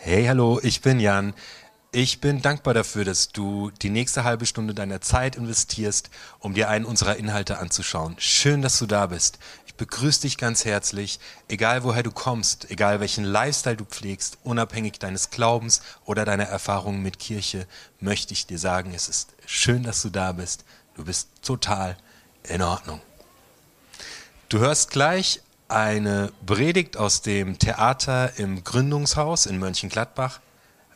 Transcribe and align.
Hey, 0.00 0.26
hallo, 0.26 0.60
ich 0.62 0.80
bin 0.80 1.00
Jan. 1.00 1.34
Ich 1.90 2.20
bin 2.20 2.40
dankbar 2.40 2.72
dafür, 2.72 3.04
dass 3.04 3.30
du 3.30 3.72
die 3.82 3.90
nächste 3.90 4.22
halbe 4.22 4.46
Stunde 4.46 4.72
deiner 4.72 5.00
Zeit 5.00 5.34
investierst, 5.34 6.08
um 6.38 6.54
dir 6.54 6.68
einen 6.68 6.84
unserer 6.84 7.16
Inhalte 7.16 7.58
anzuschauen. 7.58 8.14
Schön, 8.18 8.62
dass 8.62 8.78
du 8.78 8.86
da 8.86 9.06
bist. 9.06 9.40
Ich 9.66 9.74
begrüße 9.74 10.20
dich 10.20 10.38
ganz 10.38 10.64
herzlich, 10.64 11.18
egal 11.48 11.82
woher 11.82 12.04
du 12.04 12.12
kommst, 12.12 12.70
egal 12.70 13.00
welchen 13.00 13.24
Lifestyle 13.24 13.76
du 13.76 13.84
pflegst, 13.84 14.38
unabhängig 14.44 15.00
deines 15.00 15.30
Glaubens 15.30 15.82
oder 16.04 16.24
deiner 16.24 16.44
Erfahrungen 16.44 17.02
mit 17.02 17.18
Kirche, 17.18 17.66
möchte 17.98 18.32
ich 18.32 18.46
dir 18.46 18.58
sagen, 18.60 18.94
es 18.94 19.08
ist 19.08 19.34
schön, 19.46 19.82
dass 19.82 20.00
du 20.00 20.10
da 20.10 20.30
bist. 20.30 20.64
Du 20.94 21.04
bist 21.04 21.28
total 21.42 21.96
in 22.44 22.62
Ordnung. 22.62 23.00
Du 24.48 24.60
hörst 24.60 24.90
gleich 24.92 25.40
eine 25.68 26.32
Predigt 26.46 26.96
aus 26.96 27.22
dem 27.22 27.58
Theater 27.58 28.38
im 28.38 28.64
Gründungshaus 28.64 29.46
in 29.46 29.58
Mönchengladbach. 29.58 30.40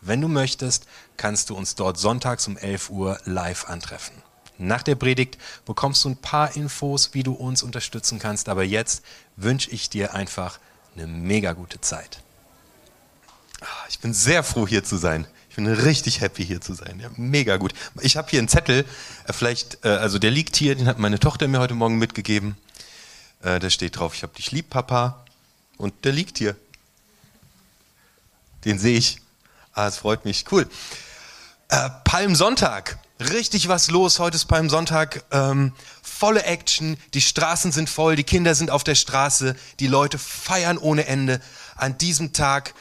Wenn 0.01 0.21
du 0.21 0.29
möchtest, 0.29 0.87
kannst 1.17 1.51
du 1.51 1.57
uns 1.57 1.75
dort 1.75 1.99
sonntags 1.99 2.49
um 2.49 2.57
11 2.57 2.91
Uhr 2.91 3.19
live 3.25 3.69
antreffen. 3.69 4.15
Nach 4.59 4.83
der 4.83 4.95
Predigt 4.95 5.39
bekommst 5.65 6.05
du 6.05 6.11
ein 6.11 6.17
paar 6.17 6.57
Infos, 6.57 7.15
wie 7.15 7.23
du 7.23 7.33
uns 7.33 7.63
unterstützen 7.63 8.19
kannst, 8.19 8.49
aber 8.49 8.65
jetzt 8.65 9.05
wünsche 9.37 9.71
ich 9.71 9.91
dir 9.91 10.15
einfach 10.15 10.59
eine 10.97 11.07
mega 11.07 11.53
gute 11.53 11.81
Zeit. 11.81 12.21
Ah, 13.61 13.87
ich 13.89 14.01
bin 14.01 14.13
sehr 14.13 14.43
froh 14.43 14.67
hier 14.67 14.85
zu 14.85 14.97
sein. 14.97 15.27
Ich 15.51 15.57
bin 15.57 15.67
richtig 15.67 16.21
happy 16.21 16.45
hier 16.45 16.61
zu 16.61 16.73
sein. 16.73 16.99
Ja, 16.99 17.11
mega 17.17 17.59
gut. 17.59 17.75
Ich 18.01 18.17
habe 18.17 18.29
hier 18.31 18.39
einen 18.39 18.49
Zettel, 18.49 18.87
äh, 19.27 19.33
vielleicht, 19.33 19.85
äh, 19.85 19.89
also 19.89 20.19
der 20.19 20.31
liegt 20.31 20.57
hier, 20.57 20.75
den 20.75 20.87
hat 20.87 20.99
meine 20.99 21.21
Tochter 21.21 21.47
mir 21.47 21.61
heute 21.61 21.75
Morgen 21.75 21.99
mitgegeben. 21.99 22.57
Äh, 23.43 23.59
da 23.59 23.71
steht 23.71 23.99
drauf, 23.99 24.15
ich 24.15 24.23
habe 24.23 24.35
dich 24.35 24.53
lieb, 24.53 24.71
Papa. 24.71 25.25
Und 25.77 26.05
der 26.05 26.13
liegt 26.13 26.39
hier. 26.39 26.57
Den 28.65 28.79
sehe 28.79 28.97
ich. 28.97 29.19
Ah, 29.75 29.89
es 29.89 29.97
freut 29.97 30.25
mich. 30.25 30.45
Cool. 30.51 30.69
Äh, 31.69 31.91
Palmsonntag. 32.05 32.99
Richtig 33.19 33.69
was 33.69 33.91
los. 33.91 34.19
Heute 34.19 34.37
ist 34.37 34.45
Palmsonntag. 34.45 35.25
Ähm, 35.33 35.73
volle 36.03 36.45
Action. 36.45 36.97
Die 37.15 37.21
Straßen 37.21 37.73
sind 37.73 37.89
voll. 37.91 38.15
Die 38.15 38.25
Kinder 38.25 38.55
sind 38.55 38.71
auf 38.71 38.85
der 38.85 38.95
Straße. 38.95 39.57
Die 39.81 39.87
Leute 39.87 40.19
feiern 40.19 40.79
ohne 40.79 41.07
Ende. 41.07 41.41
An 41.75 41.99
diesem 41.99 42.33
Tag 42.33 42.75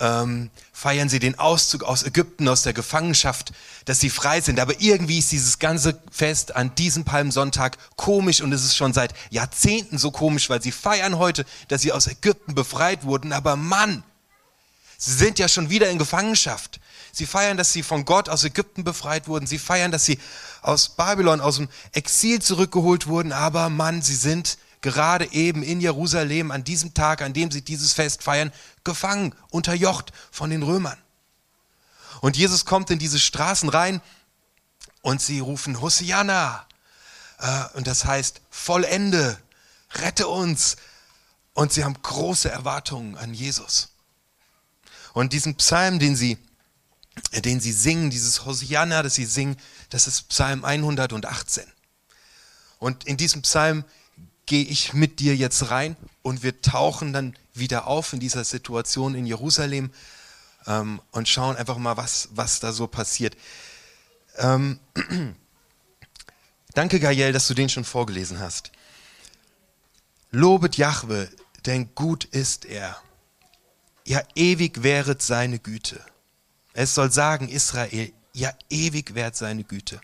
ähm, 0.00 0.50
feiern 0.72 1.08
sie 1.08 1.18
den 1.18 1.38
Auszug 1.38 1.82
aus 1.82 2.02
Ägypten, 2.02 2.48
aus 2.48 2.62
der 2.62 2.72
Gefangenschaft, 2.72 3.52
dass 3.84 4.00
sie 4.00 4.10
frei 4.10 4.40
sind. 4.40 4.58
Aber 4.58 4.80
irgendwie 4.80 5.18
ist 5.18 5.32
dieses 5.32 5.58
ganze 5.58 5.98
Fest 6.10 6.56
an 6.56 6.74
diesem 6.74 7.04
Palmsonntag 7.04 7.78
komisch 7.96 8.40
und 8.40 8.52
es 8.52 8.64
ist 8.64 8.76
schon 8.76 8.92
seit 8.92 9.14
Jahrzehnten 9.30 9.98
so 9.98 10.10
komisch, 10.10 10.50
weil 10.50 10.62
sie 10.62 10.72
feiern 10.72 11.18
heute, 11.18 11.44
dass 11.68 11.82
sie 11.82 11.92
aus 11.92 12.06
Ägypten 12.06 12.54
befreit 12.54 13.04
wurden. 13.04 13.32
Aber 13.32 13.56
Mann, 13.56 14.02
sie 14.98 15.12
sind 15.12 15.38
ja 15.38 15.48
schon 15.48 15.70
wieder 15.70 15.88
in 15.90 15.98
Gefangenschaft. 15.98 16.80
Sie 17.12 17.26
feiern, 17.26 17.56
dass 17.56 17.72
sie 17.72 17.84
von 17.84 18.04
Gott 18.04 18.28
aus 18.28 18.42
Ägypten 18.42 18.82
befreit 18.82 19.28
wurden. 19.28 19.46
Sie 19.46 19.58
feiern, 19.58 19.92
dass 19.92 20.04
sie 20.04 20.18
aus 20.62 20.88
Babylon, 20.88 21.40
aus 21.40 21.56
dem 21.56 21.68
Exil 21.92 22.42
zurückgeholt 22.42 23.06
wurden. 23.06 23.32
Aber 23.32 23.70
Mann, 23.70 24.02
sie 24.02 24.16
sind 24.16 24.58
gerade 24.84 25.32
eben 25.32 25.62
in 25.62 25.80
Jerusalem 25.80 26.50
an 26.50 26.62
diesem 26.62 26.92
Tag, 26.92 27.22
an 27.22 27.32
dem 27.32 27.50
sie 27.50 27.62
dieses 27.62 27.94
Fest 27.94 28.22
feiern, 28.22 28.52
gefangen, 28.84 29.34
unterjocht 29.50 30.12
von 30.30 30.50
den 30.50 30.62
Römern. 30.62 30.98
Und 32.20 32.36
Jesus 32.36 32.64
kommt 32.64 32.90
in 32.90 32.98
diese 32.98 33.18
Straßen 33.18 33.68
rein 33.68 34.00
und 35.02 35.20
sie 35.20 35.40
rufen 35.40 35.80
Hosianna. 35.80 36.66
Äh, 37.38 37.64
und 37.74 37.86
das 37.86 38.04
heißt, 38.04 38.40
vollende, 38.50 39.38
rette 39.92 40.28
uns. 40.28 40.76
Und 41.52 41.72
sie 41.72 41.84
haben 41.84 42.00
große 42.00 42.50
Erwartungen 42.50 43.16
an 43.16 43.34
Jesus. 43.34 43.90
Und 45.12 45.32
diesen 45.32 45.54
Psalm, 45.56 45.98
den 45.98 46.16
sie, 46.16 46.38
den 47.32 47.60
sie 47.60 47.72
singen, 47.72 48.10
dieses 48.10 48.44
Hosianna, 48.44 49.02
das 49.02 49.14
sie 49.14 49.24
singen, 49.24 49.56
das 49.90 50.06
ist 50.06 50.28
Psalm 50.30 50.64
118. 50.64 51.64
Und 52.78 53.04
in 53.04 53.16
diesem 53.16 53.42
Psalm 53.42 53.84
gehe 54.46 54.64
ich 54.64 54.92
mit 54.92 55.20
dir 55.20 55.36
jetzt 55.36 55.70
rein 55.70 55.96
und 56.24 56.42
wir 56.42 56.62
tauchen 56.62 57.12
dann 57.12 57.36
wieder 57.52 57.86
auf 57.86 58.14
in 58.14 58.18
dieser 58.18 58.44
Situation 58.44 59.14
in 59.14 59.26
Jerusalem 59.26 59.92
ähm, 60.66 61.00
und 61.10 61.28
schauen 61.28 61.56
einfach 61.56 61.76
mal, 61.76 61.98
was, 61.98 62.30
was 62.32 62.60
da 62.60 62.72
so 62.72 62.86
passiert. 62.86 63.36
Ähm, 64.38 64.80
Danke, 66.74 66.98
Gael, 66.98 67.32
dass 67.32 67.46
du 67.46 67.54
den 67.54 67.68
schon 67.68 67.84
vorgelesen 67.84 68.40
hast. 68.40 68.72
Lobet 70.30 70.78
Jahwe, 70.78 71.28
denn 71.66 71.94
gut 71.94 72.24
ist 72.24 72.64
er. 72.64 72.96
Ja, 74.06 74.22
ewig 74.34 74.82
wäret 74.82 75.20
seine 75.20 75.58
Güte. 75.58 76.00
Es 76.72 76.94
soll 76.94 77.12
sagen, 77.12 77.48
Israel, 77.48 78.12
ja, 78.32 78.50
ewig 78.70 79.14
währt 79.14 79.36
seine 79.36 79.62
Güte. 79.62 80.00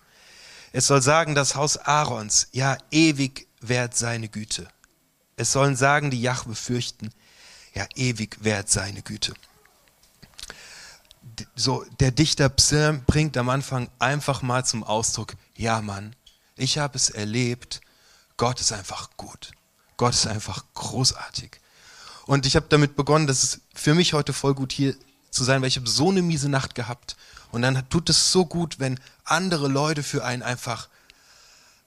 Es 0.73 0.87
soll 0.87 1.01
sagen, 1.01 1.35
das 1.35 1.55
Haus 1.57 1.79
Aarons, 1.79 2.49
ja, 2.53 2.77
ewig 2.91 3.49
wert 3.63 3.97
seine 3.97 4.29
Güte. 4.29 4.69
Es 5.41 5.53
sollen 5.53 5.75
sagen, 5.75 6.11
die 6.11 6.21
Jahwe 6.21 6.55
fürchten, 6.55 7.09
ja, 7.73 7.87
ewig 7.95 8.45
wert 8.45 8.69
seine 8.69 9.01
Güte. 9.01 9.33
So, 11.57 11.83
der 11.99 12.11
Dichter 12.11 12.51
Psalm 12.51 13.05
bringt 13.07 13.39
am 13.39 13.49
Anfang 13.49 13.89
einfach 13.99 14.43
mal 14.43 14.67
zum 14.67 14.85
Ausdruck, 14.85 15.37
ja 15.57 15.81
Mann, 15.81 16.15
ich 16.57 16.77
habe 16.77 16.99
es 16.99 17.09
erlebt, 17.09 17.81
Gott 18.37 18.61
ist 18.61 18.71
einfach 18.73 19.09
gut. 19.17 19.53
Gott 19.97 20.13
ist 20.13 20.27
einfach 20.27 20.63
großartig. 20.75 21.59
Und 22.27 22.45
ich 22.45 22.55
habe 22.55 22.67
damit 22.69 22.95
begonnen, 22.95 23.27
dass 23.27 23.43
es 23.43 23.61
für 23.75 23.95
mich 23.95 24.13
heute 24.13 24.35
voll 24.35 24.55
gut 24.55 24.73
hier 24.73 24.95
zu 25.31 25.43
sein, 25.43 25.63
weil 25.63 25.69
ich 25.69 25.79
habe 25.79 25.89
so 25.89 26.11
eine 26.11 26.21
miese 26.21 26.51
Nacht 26.51 26.75
gehabt. 26.75 27.17
Und 27.51 27.63
dann 27.63 27.89
tut 27.89 28.11
es 28.11 28.31
so 28.31 28.45
gut, 28.45 28.79
wenn 28.79 29.01
andere 29.25 29.69
Leute 29.69 30.03
für 30.03 30.23
einen 30.23 30.43
einfach 30.43 30.90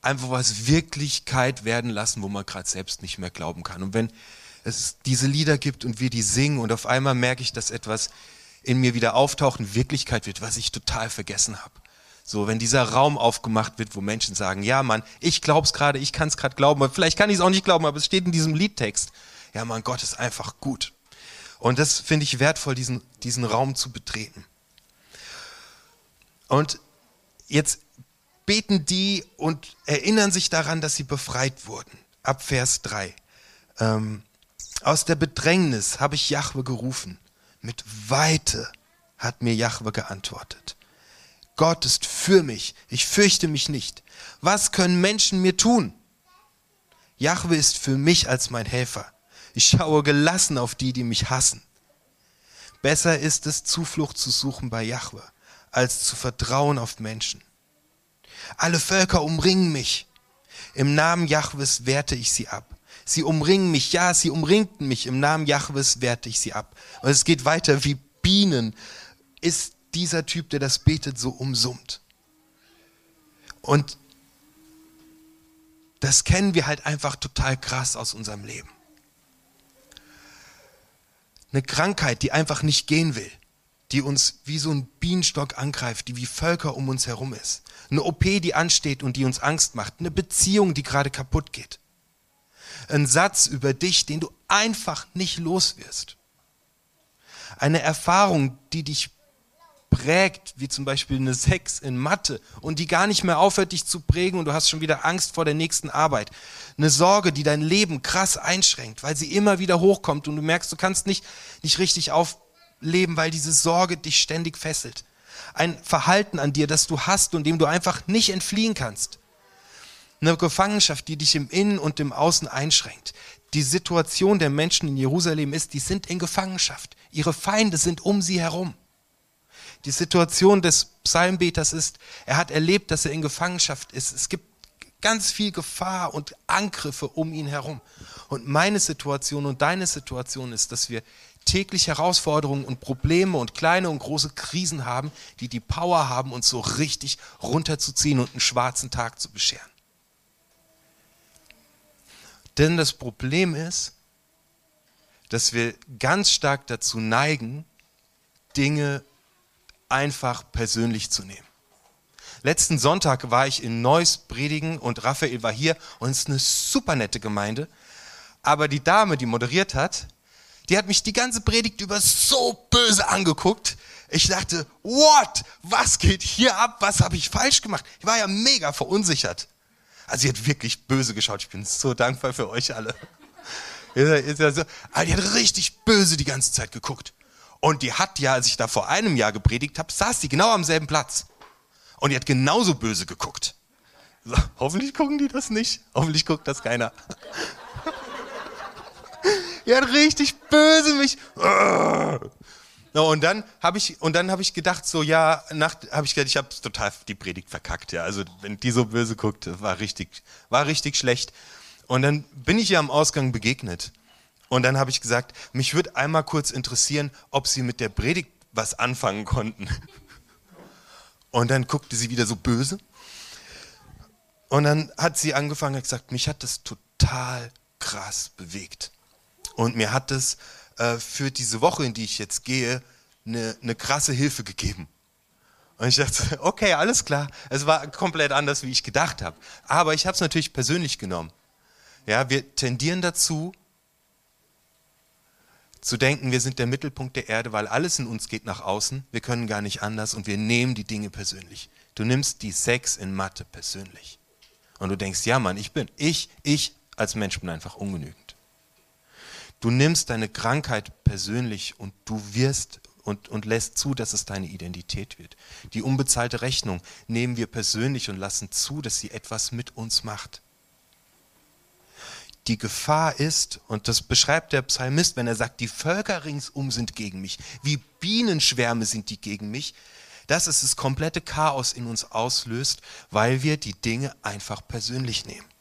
einfach 0.04 0.30
was 0.30 0.68
Wirklichkeit 0.68 1.66
werden 1.66 1.90
lassen, 1.90 2.22
wo 2.22 2.30
man 2.30 2.46
gerade 2.46 2.70
selbst 2.70 3.02
nicht 3.02 3.18
mehr 3.18 3.30
glauben 3.30 3.64
kann. 3.64 3.84
Und 3.84 3.94
wenn 3.94 4.12
es 4.64 4.98
diese 5.06 5.28
Lieder 5.28 5.58
gibt 5.58 5.86
und 5.86 6.00
wir 6.00 6.10
die 6.10 6.22
singen 6.22 6.60
und 6.60 6.72
auf 6.72 6.86
einmal 6.86 7.16
merke 7.16 7.42
ich, 7.42 7.54
dass 7.54 7.72
etwas 7.72 8.10
in 8.64 8.80
mir 8.80 8.94
wieder 8.94 9.16
auftaucht 9.16 9.60
und 9.60 9.76
Wirklichkeit 9.76 10.26
wird, 10.26 10.42
was 10.42 10.58
ich 10.58 10.72
total 10.72 11.10
vergessen 11.10 11.62
habe. 11.62 11.74
So, 12.24 12.48
wenn 12.48 12.60
dieser 12.60 12.84
Raum 12.84 13.18
aufgemacht 13.18 13.80
wird, 13.80 13.96
wo 13.96 14.02
Menschen 14.02 14.34
sagen, 14.36 14.64
ja 14.64 14.82
Mann, 14.82 15.04
ich 15.20 15.42
glaub's 15.42 15.74
gerade, 15.74 16.00
ich 16.00 16.14
kann 16.14 16.30
es 16.30 16.38
gerade 16.38 16.56
glauben, 16.56 16.90
vielleicht 16.90 17.18
kann 17.18 17.30
ich 17.30 17.36
es 17.36 17.42
auch 17.42 17.50
nicht 17.50 17.66
glauben, 17.66 17.86
aber 17.86 17.98
es 17.98 18.06
steht 18.06 18.26
in 18.26 18.32
diesem 18.32 18.56
Liedtext. 18.56 19.12
Ja 19.54 19.66
Mann, 19.66 19.84
Gott 19.84 20.04
ist 20.04 20.18
einfach 20.20 20.60
gut. 20.62 20.94
Und 21.60 21.80
das 21.80 22.00
finde 22.00 22.24
ich 22.24 22.40
wertvoll, 22.40 22.76
diesen, 22.76 23.02
diesen 23.24 23.44
Raum 23.44 23.76
zu 23.76 23.92
betreten. 23.92 24.46
Und 26.48 26.80
jetzt 27.48 27.80
beten 28.46 28.86
die 28.86 29.26
und 29.38 29.76
erinnern 29.86 30.32
sich 30.32 30.50
daran, 30.50 30.82
dass 30.82 30.96
sie 30.96 31.04
befreit 31.04 31.68
wurden. 31.68 31.98
Ab 32.24 32.42
Vers 32.42 32.82
3. 32.82 33.16
Ähm, 33.80 34.24
aus 34.82 35.06
der 35.06 35.16
Bedrängnis 35.16 36.00
habe 36.00 36.16
ich 36.16 36.30
Jahwe 36.30 36.64
gerufen. 36.64 37.20
Mit 37.62 37.84
Weite 38.10 38.72
hat 39.18 39.42
mir 39.42 39.56
Jahwe 39.56 39.92
geantwortet. 39.92 40.76
Gott 41.56 41.86
ist 41.86 42.06
für 42.06 42.44
mich, 42.44 42.76
ich 42.90 43.06
fürchte 43.06 43.48
mich 43.48 43.70
nicht. 43.70 44.04
Was 44.42 44.72
können 44.72 45.00
Menschen 45.00 45.42
mir 45.42 45.56
tun? 45.56 45.94
Jahwe 47.18 47.56
ist 47.56 47.78
für 47.78 47.98
mich 47.98 48.28
als 48.28 48.50
mein 48.50 48.66
Helfer. 48.66 49.14
Ich 49.54 49.68
schaue 49.68 50.04
gelassen 50.04 50.58
auf 50.58 50.76
die, 50.76 50.94
die 50.94 51.04
mich 51.04 51.30
hassen. 51.30 51.62
Besser 52.82 53.18
ist 53.20 53.46
es, 53.46 53.64
Zuflucht 53.64 54.18
zu 54.18 54.30
suchen 54.30 54.70
bei 54.70 54.84
Jahwe, 54.84 55.24
als 55.72 56.04
zu 56.04 56.16
vertrauen 56.16 56.80
auf 56.80 57.00
Menschen. 57.00 57.42
Alle 58.58 58.80
Völker 58.80 59.24
umringen 59.24 59.72
mich. 59.72 60.08
Im 60.74 60.96
Namen 60.96 61.28
Jahwes 61.28 61.86
werte 61.86 62.16
ich 62.16 62.32
sie 62.32 62.48
ab. 62.48 62.78
Sie 63.06 63.24
umringen 63.24 63.72
mich, 63.72 63.92
ja, 63.92 64.14
sie 64.14 64.30
umringten 64.30 64.88
mich. 64.88 65.08
Im 65.08 65.20
Namen 65.20 65.46
Jahwes 65.46 66.02
werte 66.02 66.30
ich 66.30 66.40
sie 66.40 66.54
ab. 66.54 66.76
Und 67.02 67.10
es 67.10 67.26
geht 67.26 67.46
weiter 67.46 67.84
wie 67.84 67.96
Bienen. 68.22 68.76
Ist 69.42 69.74
dieser 69.94 70.26
Typ, 70.26 70.50
der 70.50 70.60
das 70.60 70.80
betet, 70.80 71.20
so 71.20 71.30
umsummt. 71.30 72.02
Und 73.62 73.98
das 76.00 76.24
kennen 76.24 76.54
wir 76.54 76.68
halt 76.68 76.86
einfach 76.86 77.16
total 77.16 77.58
krass 77.58 77.96
aus 77.96 78.14
unserem 78.14 78.44
Leben. 78.44 78.70
Eine 81.52 81.62
Krankheit, 81.62 82.24
die 82.24 82.32
einfach 82.32 82.64
nicht 82.64 82.88
gehen 82.88 83.16
will 83.16 83.32
die 83.94 84.02
uns 84.02 84.40
wie 84.44 84.58
so 84.58 84.72
ein 84.72 84.86
Bienenstock 85.00 85.58
angreift, 85.58 86.08
die 86.08 86.16
wie 86.16 86.26
Völker 86.26 86.76
um 86.76 86.90
uns 86.90 87.06
herum 87.06 87.34
ist. 87.34 87.62
Eine 87.90 88.04
OP, 88.04 88.22
die 88.22 88.54
ansteht 88.54 89.04
und 89.04 89.18
die 89.18 89.26
uns 89.26 89.40
Angst 89.40 89.76
macht. 89.76 89.96
Eine 90.00 90.12
Beziehung, 90.12 90.74
die 90.74 90.84
gerade 90.84 91.10
kaputt 91.10 91.54
geht. 91.54 91.80
Ein 92.90 93.08
Satz 93.08 93.48
über 93.48 93.74
dich, 93.74 94.06
den 94.06 94.20
du 94.20 94.32
einfach 94.48 95.08
nicht 95.14 95.40
los 95.40 95.78
wirst. 95.78 96.18
Eine 97.58 97.82
Erfahrung, 97.82 98.58
die 98.74 98.84
dich 98.84 99.12
prägt, 99.94 100.56
wie 100.58 100.68
zum 100.68 100.86
Beispiel 100.86 101.18
eine 101.18 101.36
Sex 101.36 101.80
in 101.80 101.98
Mathe 101.98 102.42
und 102.62 102.80
die 102.80 102.88
gar 102.88 103.06
nicht 103.06 103.24
mehr 103.24 103.38
aufhört, 103.38 103.72
dich 103.72 103.86
zu 103.86 104.00
prägen 104.00 104.40
und 104.40 104.46
du 104.46 104.54
hast 104.54 104.70
schon 104.70 104.82
wieder 104.82 105.06
Angst 105.06 105.36
vor 105.36 105.46
der 105.46 105.54
nächsten 105.54 105.90
Arbeit. 105.90 106.32
Eine 106.78 106.90
Sorge, 106.90 107.32
die 107.32 107.44
dein 107.44 107.62
Leben 107.62 108.02
krass 108.02 108.38
einschränkt, 108.38 109.04
weil 109.04 109.16
sie 109.16 109.34
immer 109.34 109.60
wieder 109.60 109.80
hochkommt 109.80 110.28
und 110.28 110.36
du 110.36 110.42
merkst, 110.42 110.72
du 110.72 110.76
kannst 110.76 111.06
nicht, 111.06 111.24
nicht 111.62 111.78
richtig 111.78 112.12
auf, 112.12 112.40
leben, 112.80 113.18
weil 113.18 113.32
diese 113.32 113.54
Sorge 113.54 113.98
dich 113.98 114.20
ständig 114.20 114.58
fesselt. 114.58 115.06
Ein 115.54 115.78
Verhalten 115.84 116.40
an 116.40 116.54
dir, 116.54 116.68
das 116.68 116.88
du 116.88 117.02
hast 117.02 117.36
und 117.36 117.46
dem 117.46 117.58
du 117.58 117.66
einfach 117.66 118.08
nicht 118.08 118.30
entfliehen 118.30 118.74
kannst. 118.74 119.20
Eine 120.22 120.38
Gefangenschaft, 120.38 121.08
die 121.08 121.18
dich 121.18 121.36
im 121.36 121.50
Innen 121.50 121.80
und 121.80 122.00
im 122.00 122.14
Außen 122.14 122.48
einschränkt. 122.48 123.14
Die 123.54 123.62
Situation 123.62 124.40
der 124.40 124.50
Menschen 124.50 124.88
in 124.88 124.98
Jerusalem 124.98 125.54
ist, 125.54 125.74
die 125.74 125.80
sind 125.80 126.08
in 126.08 126.18
Gefangenschaft. 126.18 126.96
Ihre 127.12 127.34
Feinde 127.34 127.78
sind 127.78 128.02
um 128.02 128.22
sie 128.22 128.40
herum. 128.40 128.74
Die 129.86 129.92
Situation 129.92 130.62
des 130.62 130.86
Psalmbeters 131.04 131.74
ist, 131.74 132.00
er 132.26 132.38
hat 132.38 132.52
erlebt, 132.52 132.90
dass 132.90 133.06
er 133.06 133.12
in 133.12 133.22
Gefangenschaft 133.22 133.92
ist. 133.92 134.14
Es 134.14 134.30
gibt 134.30 134.46
ganz 135.02 135.32
viel 135.32 135.52
Gefahr 135.52 136.14
und 136.14 136.34
Angriffe 136.48 137.10
um 137.10 137.34
ihn 137.34 137.48
herum. 137.48 137.82
Und 138.30 138.48
meine 138.48 138.80
Situation 138.80 139.46
und 139.46 139.62
deine 139.62 139.86
Situation 139.86 140.54
ist, 140.54 140.72
dass 140.72 140.90
wir 140.90 141.04
täglich 141.46 141.88
Herausforderungen 141.88 142.66
und 142.66 142.80
Probleme 142.80 143.38
und 143.38 143.54
kleine 143.54 143.90
und 143.90 144.00
große 144.00 144.30
Krisen 144.30 144.86
haben, 144.86 145.12
die 145.40 145.48
die 145.48 145.60
Power 145.60 146.10
haben, 146.10 146.32
uns 146.34 146.50
so 146.50 146.60
richtig 146.60 147.18
runterzuziehen 147.42 148.20
und 148.20 148.32
einen 148.32 148.40
schwarzen 148.40 148.92
Tag 148.92 149.20
zu 149.20 149.30
bescheren. 149.30 149.70
Denn 152.58 152.78
das 152.78 152.94
Problem 152.94 153.56
ist, 153.56 153.94
dass 155.30 155.54
wir 155.54 155.74
ganz 156.00 156.30
stark 156.30 156.68
dazu 156.68 157.00
neigen, 157.00 157.66
Dinge 158.56 159.04
einfach 159.90 160.44
persönlich 160.52 161.10
zu 161.10 161.24
nehmen. 161.24 161.48
Letzten 162.44 162.78
Sonntag 162.78 163.32
war 163.32 163.48
ich 163.48 163.64
in 163.64 163.82
Neuss 163.82 164.18
predigen 164.18 164.78
und 164.78 165.04
Raphael 165.04 165.42
war 165.44 165.54
hier 165.54 165.78
und 166.00 166.10
es 166.12 166.20
ist 166.20 166.28
eine 166.28 166.40
super 166.40 166.96
nette 166.96 167.20
Gemeinde. 167.20 167.68
Aber 168.42 168.68
die 168.68 168.84
Dame, 168.84 169.16
die 169.16 169.26
moderiert 169.26 169.76
hat, 169.76 170.08
die 170.70 170.78
hat 170.78 170.88
mich 170.88 171.04
die 171.04 171.14
ganze 171.14 171.42
Predigt 171.42 171.82
über 171.82 172.00
so 172.00 172.68
böse 172.70 173.08
angeguckt. 173.08 173.78
Ich 174.10 174.28
dachte, 174.28 174.66
what? 174.84 175.44
Was 175.64 175.98
geht 175.98 176.24
hier 176.24 176.58
ab? 176.58 176.78
Was 176.80 177.02
habe 177.02 177.16
ich 177.16 177.30
falsch 177.30 177.62
gemacht? 177.62 177.84
Ich 178.00 178.06
war 178.06 178.18
ja 178.18 178.28
mega 178.28 178.72
verunsichert. 178.72 179.48
Also 180.08 180.24
sie 180.24 180.30
hat 180.30 180.46
wirklich 180.46 180.86
böse 180.86 181.14
geschaut. 181.14 181.42
Ich 181.42 181.50
bin 181.50 181.66
so 181.66 181.94
dankbar 181.94 182.34
für 182.34 182.50
euch 182.50 182.76
alle. 182.76 182.94
Aber 183.96 185.06
die 185.06 185.14
hat 185.14 185.34
richtig 185.34 185.80
böse 185.86 186.18
die 186.18 186.26
ganze 186.26 186.52
Zeit 186.52 186.72
geguckt. 186.72 187.14
Und 187.60 187.82
die 187.82 187.94
hat 187.94 188.20
ja, 188.20 188.34
als 188.34 188.48
ich 188.48 188.58
da 188.58 188.68
vor 188.68 188.90
einem 188.90 189.16
Jahr 189.16 189.32
gepredigt 189.32 189.80
habe, 189.80 189.92
saß 189.92 190.20
die 190.20 190.30
genau 190.30 190.52
am 190.52 190.64
selben 190.64 190.88
Platz. 190.88 191.26
Und 191.98 192.10
die 192.10 192.16
hat 192.16 192.26
genauso 192.26 192.76
böse 192.76 193.06
geguckt. 193.06 193.56
So, 194.26 194.36
hoffentlich 194.60 194.94
gucken 194.94 195.18
die 195.18 195.28
das 195.28 195.50
nicht. 195.50 195.82
Hoffentlich 195.96 196.26
guckt 196.26 196.48
das 196.48 196.62
keiner. 196.62 196.92
Die 199.66 199.76
hat 199.76 199.88
richtig 199.90 200.36
böse 200.50 200.96
mich. 200.96 201.18
Und 202.94 203.24
dann 203.24 203.44
habe 203.62 203.78
ich 203.78 204.02
und 204.02 204.14
dann 204.14 204.30
habe 204.30 204.42
ich 204.42 204.54
gedacht 204.54 204.86
so 204.86 205.02
ja 205.02 205.44
nach 205.52 205.76
habe 205.92 206.06
ich 206.06 206.14
gedacht 206.16 206.30
ich 206.30 206.38
habe 206.38 206.50
total 206.50 206.92
die 207.08 207.16
Predigt 207.16 207.50
verkackt 207.50 207.92
ja 207.92 208.04
also 208.04 208.24
wenn 208.42 208.60
die 208.60 208.70
so 208.70 208.86
böse 208.86 209.16
guckt 209.16 209.50
war 209.62 209.80
richtig 209.80 210.22
war 210.50 210.68
richtig 210.68 210.96
schlecht 210.96 211.34
und 211.88 212.04
dann 212.04 212.24
bin 212.36 212.60
ich 212.60 212.70
ihr 212.70 212.78
am 212.78 212.92
Ausgang 212.92 213.32
begegnet 213.32 213.94
und 214.48 214.62
dann 214.62 214.78
habe 214.78 214.92
ich 214.92 215.02
gesagt 215.02 215.36
mich 215.54 215.74
würde 215.74 215.96
einmal 215.96 216.24
kurz 216.24 216.52
interessieren 216.52 217.10
ob 217.32 217.48
sie 217.48 217.64
mit 217.64 217.80
der 217.80 217.90
Predigt 217.90 218.30
was 218.52 218.78
anfangen 218.78 219.26
konnten 219.26 219.68
und 221.34 221.50
dann 221.50 221.66
guckte 221.66 221.96
sie 221.96 222.12
wieder 222.12 222.26
so 222.28 222.36
böse. 222.36 222.78
Und 224.50 224.66
dann 224.66 224.92
hat 224.98 225.18
sie 225.18 225.34
angefangen 225.34 225.76
und 225.76 225.82
gesagt, 225.82 226.12
mich 226.12 226.30
hat 226.30 226.44
das 226.44 226.62
total 226.64 227.52
krass 227.80 228.30
bewegt. 228.38 228.92
Und 229.56 229.76
mir 229.76 229.92
hat 229.92 230.12
es 230.12 230.38
äh, 230.78 230.98
für 230.98 231.32
diese 231.32 231.62
Woche, 231.62 231.86
in 231.86 231.94
die 231.94 232.04
ich 232.04 232.18
jetzt 232.18 232.44
gehe, 232.44 232.82
eine, 233.26 233.56
eine 233.62 233.76
krasse 233.76 234.14
Hilfe 234.14 234.44
gegeben. 234.44 234.88
Und 235.78 235.88
ich 235.88 235.96
dachte, 235.96 236.40
okay, 236.42 236.74
alles 236.74 237.06
klar. 237.06 237.28
Es 237.50 237.66
war 237.66 237.88
komplett 237.88 238.32
anders, 238.32 238.64
wie 238.64 238.72
ich 238.72 238.84
gedacht 238.84 239.22
habe. 239.22 239.38
Aber 239.68 239.94
ich 239.94 240.06
habe 240.06 240.16
es 240.16 240.22
natürlich 240.22 240.54
persönlich 240.54 240.98
genommen. 240.98 241.32
Ja, 242.06 242.30
wir 242.30 242.56
tendieren 242.56 243.02
dazu, 243.02 243.54
zu 245.84 245.98
denken, 245.98 246.32
wir 246.32 246.40
sind 246.40 246.60
der 246.60 246.68
Mittelpunkt 246.68 247.16
der 247.18 247.28
Erde, 247.28 247.52
weil 247.52 247.68
alles 247.68 248.00
in 248.00 248.08
uns 248.08 248.30
geht 248.30 248.46
nach 248.46 248.62
außen, 248.62 249.06
wir 249.12 249.20
können 249.20 249.48
gar 249.48 249.62
nicht 249.62 249.82
anders 249.82 250.14
und 250.14 250.28
wir 250.28 250.38
nehmen 250.38 250.76
die 250.76 250.86
Dinge 250.86 251.10
persönlich. 251.10 251.70
Du 251.96 252.06
nimmst 252.06 252.42
die 252.42 252.54
Sex 252.54 252.96
in 252.96 253.14
Mathe 253.14 253.44
persönlich. 253.44 254.18
Und 254.80 254.90
du 254.90 254.96
denkst, 254.96 255.26
ja 255.26 255.40
Mann, 255.40 255.58
ich 255.58 255.74
bin, 255.74 255.90
ich, 255.98 256.30
ich 256.42 256.76
als 256.96 257.16
Mensch 257.16 257.40
bin 257.40 257.50
einfach 257.50 257.76
ungenügend. 257.76 258.23
Du 259.64 259.72
nimmst 259.72 260.10
deine 260.10 260.28
Krankheit 260.28 261.06
persönlich 261.06 261.80
und 261.80 261.94
du 262.04 262.22
wirst 262.34 262.82
und, 263.04 263.30
und 263.30 263.46
lässt 263.46 263.78
zu, 263.78 263.94
dass 263.94 264.12
es 264.12 264.26
deine 264.26 264.48
Identität 264.48 265.20
wird. 265.20 265.38
Die 265.74 265.82
unbezahlte 265.82 266.42
Rechnung 266.42 266.82
nehmen 267.08 267.38
wir 267.38 267.48
persönlich 267.48 268.10
und 268.10 268.18
lassen 268.18 268.52
zu, 268.52 268.82
dass 268.82 269.00
sie 269.00 269.12
etwas 269.12 269.54
mit 269.54 269.78
uns 269.78 270.04
macht 270.04 270.42
die 272.48 272.58
Gefahr 272.58 273.22
ist, 273.22 273.62
und 273.70 273.88
das 273.88 274.02
beschreibt 274.02 274.52
der 274.52 274.64
Psalmist, 274.64 275.16
wenn 275.16 275.28
er 275.28 275.36
sagt, 275.36 275.62
die 275.62 275.70
Völker 275.70 276.26
ringsum 276.26 276.72
sind 276.72 276.94
gegen 276.94 277.22
mich, 277.22 277.38
wie 277.62 277.78
Bienenschwärme 278.02 278.86
sind 278.86 279.10
die 279.10 279.22
gegen 279.22 279.50
mich, 279.50 279.74
dass 280.28 280.48
es 280.48 280.60
das 280.60 280.76
komplette 280.76 281.22
Chaos 281.22 281.72
in 281.72 281.88
uns 281.88 282.12
auslöst, 282.12 282.82
weil 283.12 283.44
wir 283.44 283.56
die 283.56 283.74
Dinge 283.74 284.14
einfach 284.24 284.68
persönlich 284.68 285.26
nehmen. 285.26 285.53